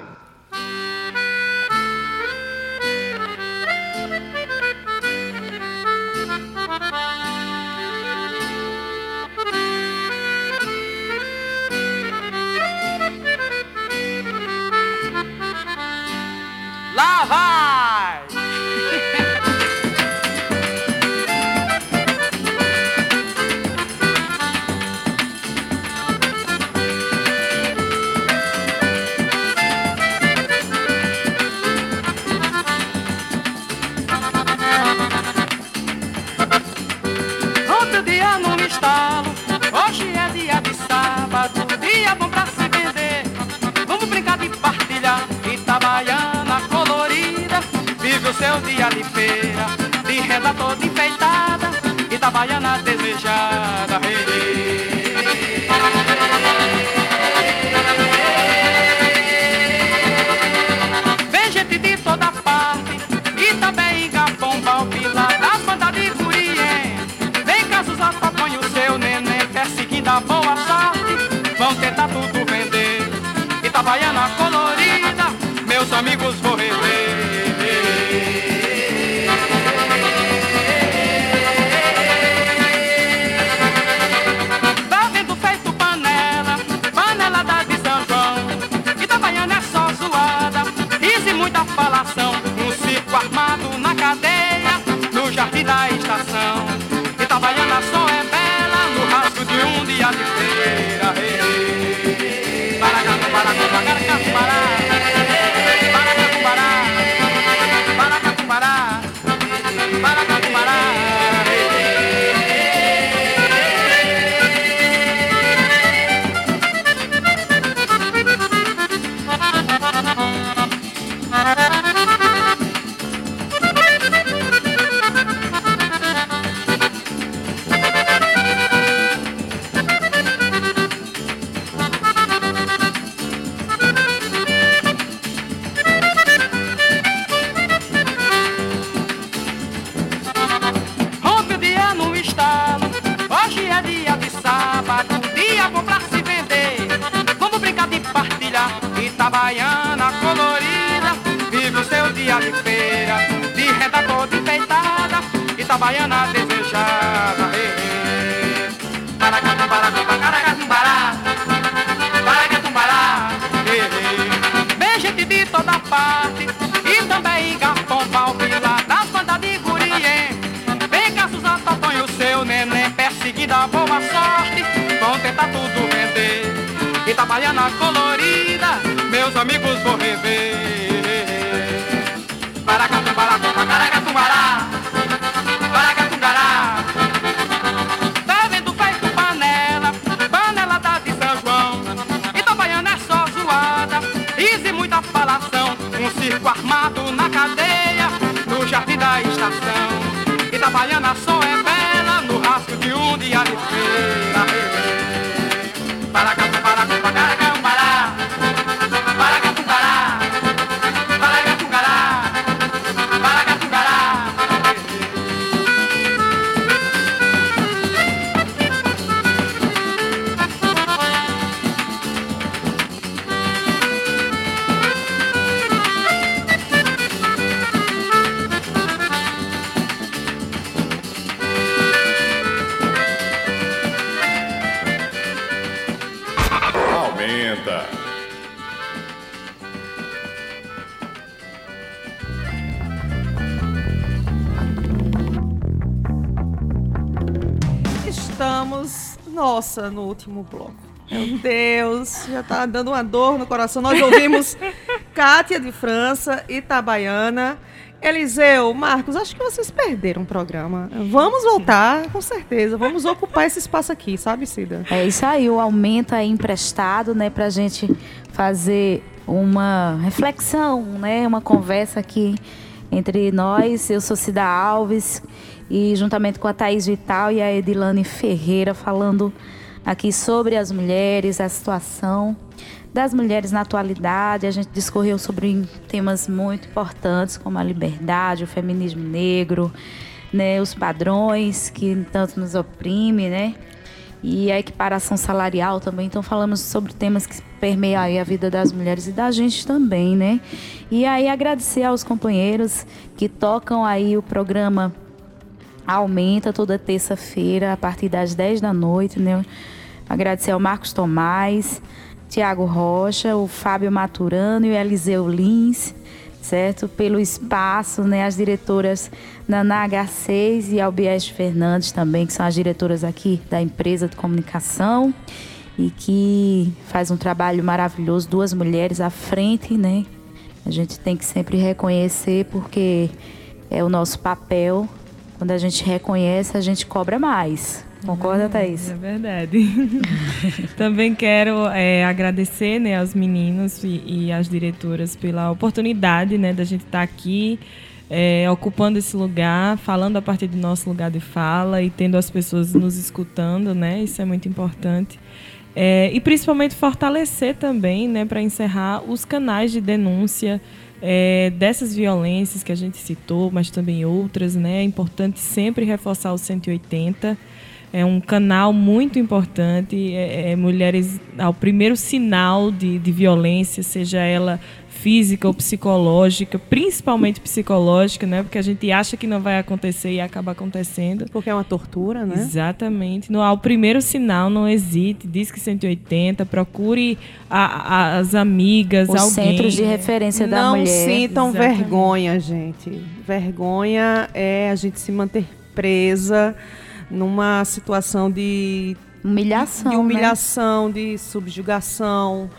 [249.80, 250.74] nossa, no último bloco.
[251.10, 253.80] Meu Deus, já tá dando uma dor no coração.
[253.82, 254.56] Nós ouvimos
[255.14, 257.58] Kátia de França, Itabaiana.
[258.02, 260.88] Eliseu, Marcos, acho que vocês perderam o programa.
[261.10, 262.78] Vamos voltar, com certeza.
[262.78, 264.84] Vamos ocupar esse espaço aqui, sabe, Cida?
[264.90, 267.90] É isso aí, o aumento é emprestado, né, pra gente
[268.32, 272.36] fazer uma reflexão, né, uma conversa aqui
[272.90, 273.90] entre nós.
[273.90, 275.22] Eu sou Cida Alves
[275.68, 279.30] e juntamente com a Thaís Vital e a Edilane Ferreira falando
[279.84, 282.36] aqui sobre as mulheres, a situação
[282.92, 284.46] das mulheres na atualidade.
[284.46, 289.72] A gente discorreu sobre temas muito importantes como a liberdade, o feminismo negro,
[290.32, 293.54] né, os padrões que tanto nos oprime, né?
[294.22, 296.06] E a equiparação salarial também.
[296.06, 300.14] Então falamos sobre temas que permeiam aí a vida das mulheres e da gente também,
[300.14, 300.40] né?
[300.90, 302.86] E aí agradecer aos companheiros
[303.16, 304.92] que tocam aí o programa
[305.92, 309.44] Aumenta toda terça-feira a partir das 10 da noite, né?
[310.08, 311.82] Agradecer ao Marcos Tomás,
[312.28, 315.92] Tiago Rocha, o Fábio Maturano e o Eliseu Lins,
[316.40, 316.86] certo?
[316.86, 318.24] Pelo espaço, né?
[318.24, 319.10] As diretoras
[319.48, 325.12] Naná H6 e Albieste Fernandes também, que são as diretoras aqui da empresa de comunicação
[325.76, 330.06] e que faz um trabalho maravilhoso, duas mulheres à frente, né?
[330.64, 333.10] A gente tem que sempre reconhecer porque
[333.68, 334.88] é o nosso papel.
[335.40, 337.82] Quando a gente reconhece, a gente cobra mais.
[338.04, 338.90] Concorda, Thaís?
[338.90, 339.58] É verdade.
[340.76, 346.62] Também quero é, agradecer né, aos meninos e, e às diretoras pela oportunidade né, da
[346.62, 347.58] gente estar aqui
[348.10, 352.28] é, ocupando esse lugar, falando a partir do nosso lugar de fala e tendo as
[352.28, 354.02] pessoas nos escutando, né?
[354.02, 355.18] Isso é muito importante.
[355.74, 360.60] É, e principalmente fortalecer também, né, para encerrar, os canais de denúncia
[361.02, 364.80] é, dessas violências que a gente citou, mas também outras, né?
[364.80, 367.36] É importante sempre reforçar o 180
[367.92, 370.14] é um canal muito importante.
[370.14, 377.40] É, é, mulheres, ao primeiro sinal de, de violência, seja ela física ou psicológica, principalmente
[377.40, 378.42] psicológica, né?
[378.42, 381.24] Porque a gente acha que não vai acontecer e acaba acontecendo.
[381.32, 382.34] Porque é uma tortura, né?
[382.36, 383.32] Exatamente.
[383.32, 387.18] No, ao primeiro sinal, não hesite, diz que 180, procure
[387.48, 389.30] a, a, as amigas, Os alguém.
[389.56, 390.86] centros de referência da Não mulher.
[390.86, 391.78] sintam Exatamente.
[391.78, 392.90] vergonha, gente.
[393.26, 396.54] Vergonha é a gente se manter presa
[397.10, 400.02] numa situação de Humilhação, de né?
[400.02, 402.50] humilhação, de subjugação.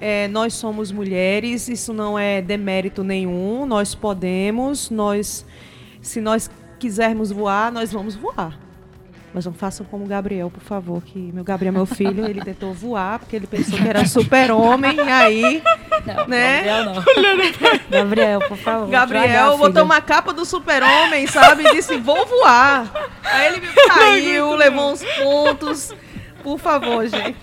[0.00, 3.66] É, nós somos mulheres, isso não é demérito nenhum.
[3.66, 5.44] Nós podemos, nós,
[6.00, 8.58] se nós quisermos voar, nós vamos voar.
[9.38, 12.74] Mas não façam como o Gabriel, por favor, que meu Gabriel, meu filho, ele tentou
[12.74, 15.62] voar porque ele pensou que era super-homem, e aí,
[16.26, 16.64] né?
[16.64, 17.04] Gabriel, não.
[17.88, 18.90] Gabriel, por favor.
[18.90, 19.84] Gabriel botou filho.
[19.84, 21.68] uma capa do super-homem, sabe?
[21.68, 22.92] E disse, vou voar.
[23.22, 25.94] Aí ele caiu, levou uns pontos.
[26.42, 27.36] Por favor, gente.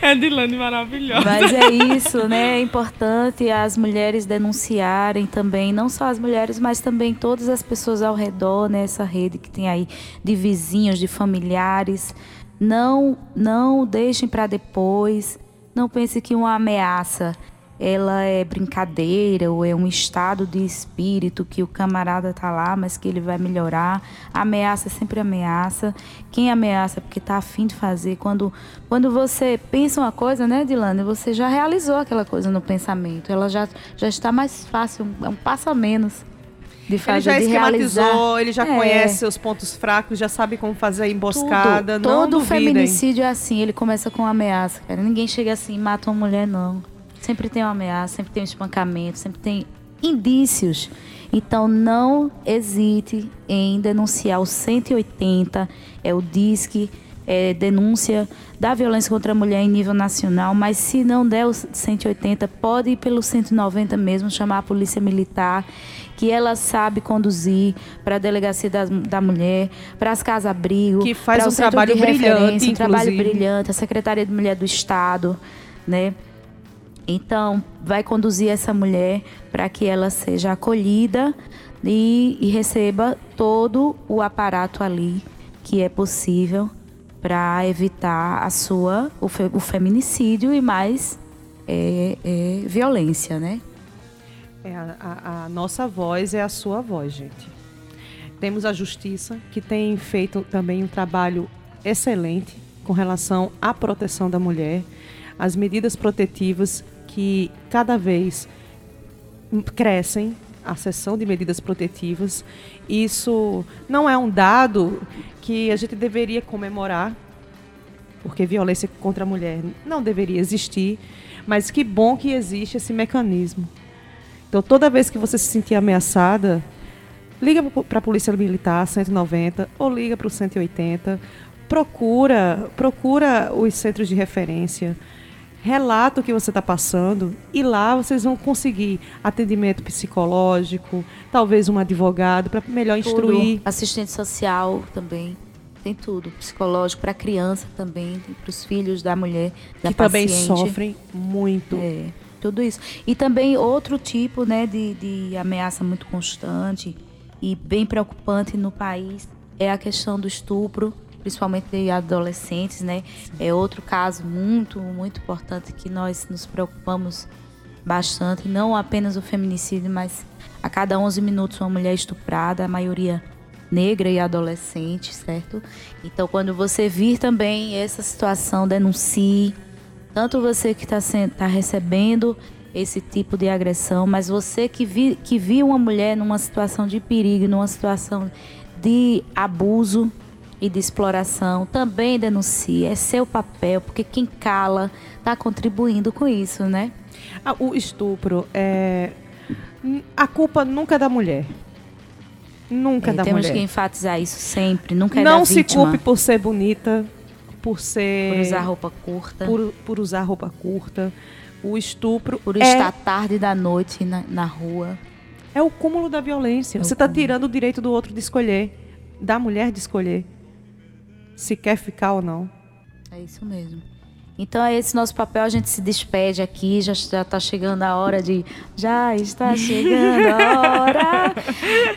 [0.00, 1.24] É Dilane maravilhosa.
[1.24, 2.58] Mas é isso, né?
[2.58, 8.02] É importante as mulheres denunciarem também, não só as mulheres, mas também todas as pessoas
[8.02, 9.88] ao redor, nessa rede que tem aí
[10.22, 12.14] de vizinhos, de familiares.
[12.58, 15.38] Não, não deixem para depois.
[15.74, 17.34] não pense que uma ameaça
[17.78, 22.96] ela é brincadeira ou é um estado de espírito que o camarada tá lá, mas
[22.96, 24.00] que ele vai melhorar.
[24.32, 25.94] Ameaça é sempre ameaça.
[26.32, 28.16] Quem ameaça é porque tá afim de fazer.
[28.16, 28.52] Quando,
[28.88, 33.30] quando você pensa uma coisa, né, Dilane, você já realizou aquela coisa no pensamento.
[33.30, 36.24] Ela já, já está mais fácil, é um passo a menos
[36.88, 38.40] de fazer, Ele já esquematizou, realizar.
[38.40, 38.76] ele já É.
[38.76, 41.94] conhece seus pontos fracos, já sabe como fazer a emboscada.
[41.94, 42.68] Tudo, todo duvidem.
[42.68, 45.02] feminicídio é assim, ele começa com ameaça, cara.
[45.02, 46.82] Ninguém chega assim e mata uma mulher, não.
[47.26, 49.66] Sempre tem uma ameaça, sempre tem um espancamento, sempre tem
[50.00, 50.88] indícios.
[51.32, 55.68] Então não hesite em denunciar o 180,
[56.04, 56.88] é o DISC,
[57.26, 58.28] é denúncia
[58.60, 62.90] da violência contra a mulher em nível nacional, mas se não der o 180, pode
[62.90, 65.66] ir pelo 190 mesmo, chamar a polícia militar,
[66.16, 67.74] que ela sabe conduzir
[68.04, 72.70] para a delegacia da, da mulher, para as casas-abrigo, Que faz um trabalho de brilhante,
[72.70, 75.36] um trabalho brilhante, a Secretaria de Mulher do Estado,
[75.88, 76.14] né?
[77.06, 79.22] Então, vai conduzir essa mulher
[79.52, 81.32] para que ela seja acolhida
[81.84, 85.22] e, e receba todo o aparato ali
[85.62, 86.68] que é possível
[87.22, 91.18] para evitar a sua o, fe- o feminicídio e mais
[91.66, 93.60] é, é, violência, né?
[94.64, 97.48] É, a, a- nossa voz é a sua voz, gente.
[98.40, 101.48] Temos a justiça, que tem feito também um trabalho
[101.84, 104.82] excelente com relação à proteção da mulher,
[105.38, 106.84] as medidas protetivas
[107.16, 108.46] que cada vez
[109.74, 112.44] crescem, a seção de medidas protetivas.
[112.86, 115.00] Isso não é um dado
[115.40, 117.16] que a gente deveria comemorar,
[118.22, 120.98] porque violência contra a mulher não deveria existir,
[121.46, 123.66] mas que bom que existe esse mecanismo.
[124.50, 126.62] Então, toda vez que você se sentir ameaçada,
[127.40, 131.18] liga para a Polícia Militar 190 ou liga para o 180.
[131.66, 134.94] Procura, procura os centros de referência.
[135.66, 141.76] Relata o que você está passando e lá vocês vão conseguir atendimento psicológico, talvez um
[141.76, 143.56] advogado para melhor instruir.
[143.58, 143.62] Tudo.
[143.68, 145.36] Assistente social também.
[145.82, 146.30] Tem tudo.
[146.38, 149.50] Psicológico para criança também, para os filhos da mulher,
[149.82, 150.46] da que também paciente.
[150.46, 151.74] sofrem muito.
[151.74, 152.78] É, tudo isso.
[153.04, 156.96] E também outro tipo né, de, de ameaça muito constante
[157.42, 159.28] e bem preocupante no país
[159.58, 160.94] é a questão do estupro,
[161.26, 163.02] principalmente de adolescentes, né?
[163.40, 167.26] É outro caso muito, muito importante que nós nos preocupamos
[167.84, 168.46] bastante.
[168.46, 170.24] Não apenas o feminicídio, mas
[170.62, 173.20] a cada 11 minutos uma mulher estuprada, a maioria
[173.68, 175.60] negra e adolescente, certo?
[176.04, 179.52] Então, quando você vir também essa situação, denuncie.
[180.14, 180.98] Tanto você que está
[181.36, 182.36] tá recebendo
[182.72, 187.00] esse tipo de agressão, mas você que, vi, que viu uma mulher numa situação de
[187.00, 188.30] perigo, numa situação
[188.80, 190.12] de abuso
[190.60, 192.84] e de exploração, também denuncie.
[192.84, 196.92] É seu papel, porque quem cala está contribuindo com isso, né?
[197.44, 199.10] Ah, o estupro é.
[200.16, 201.44] A culpa nunca é da mulher.
[202.68, 203.52] Nunca é, da temos mulher.
[203.52, 204.94] que enfatizar isso sempre.
[204.94, 205.84] Nunca é Não se vítima.
[205.84, 207.04] culpe por ser bonita,
[207.62, 208.32] por ser.
[208.32, 209.44] Por usar roupa curta.
[209.44, 211.12] Por, por usar roupa curta.
[211.62, 212.38] O estupro.
[212.38, 214.98] Por é, estar tarde da noite na, na rua.
[215.54, 216.78] É o cúmulo da violência.
[216.78, 218.76] É Você está tirando o direito do outro de escolher.
[219.20, 220.24] Da mulher de escolher.
[221.36, 222.50] Se quer ficar ou não.
[223.12, 223.82] É isso mesmo.
[224.38, 228.22] Então é esse nosso papel, a gente se despede aqui, já está chegando a hora
[228.22, 228.44] de.
[228.74, 231.34] Já está chegando a hora.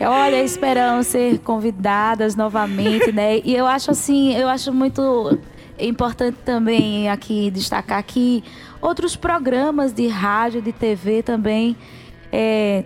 [0.08, 3.40] Olha, esperamos ser convidadas novamente, né?
[3.44, 5.38] E eu acho assim, eu acho muito
[5.78, 8.42] importante também aqui destacar que
[8.80, 11.76] outros programas de rádio, de TV também
[12.32, 12.84] é,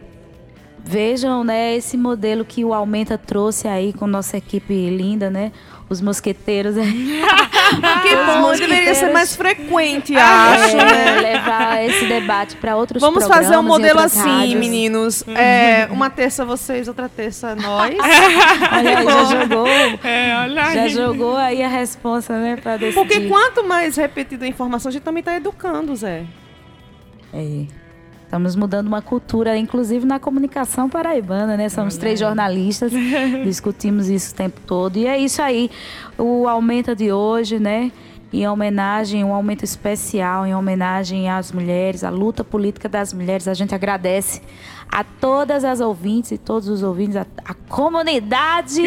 [0.85, 5.53] vejam né, esse modelo que o Aumenta trouxe aí com nossa equipe linda, né?
[5.89, 6.75] Os mosqueteiros.
[8.03, 11.21] Que Os bom, deveria ser mais frequente, acho, É, né?
[11.21, 14.55] levar esse debate para outros Vamos programas fazer um modelo assim, rádios.
[14.61, 15.25] meninos.
[15.29, 17.97] É, uma terça vocês, outra terça nós.
[18.71, 19.67] Olha aí, já jogou,
[20.05, 20.89] É, olha já aí.
[20.91, 22.95] jogou aí a resposta, né, para decidir.
[22.97, 26.25] Porque quanto mais repetida a informação, a gente também está educando, Zé.
[27.33, 27.65] É.
[28.35, 31.69] Estamos mudando uma cultura, inclusive na comunicação paraibana, né?
[31.69, 32.91] Somos três jornalistas,
[33.47, 34.97] discutimos isso o tempo todo.
[34.97, 35.71] E é isso aí.
[36.19, 37.93] O Aumenta de hoje, né?
[38.33, 43.47] Em homenagem, um aumento especial, em homenagem às mulheres, à luta política das mulheres.
[43.47, 44.43] A gente agradece
[44.91, 48.83] a todas as ouvintes e todos os ouvintes, a, a comunidade,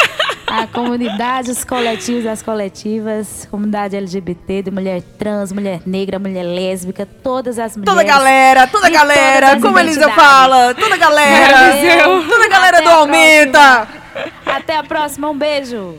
[0.46, 7.06] a comunidade, os coletivos, as coletivas, comunidade LGBT, de mulher trans, mulher negra, mulher lésbica,
[7.22, 7.94] todas as mulheres.
[7.94, 12.28] Toda a galera, toda a E galera, como a Elisa fala, toda a galera, Valeu.
[12.28, 13.88] toda a galera Até do Aumenta.
[14.46, 15.96] Até a próxima, um beijo.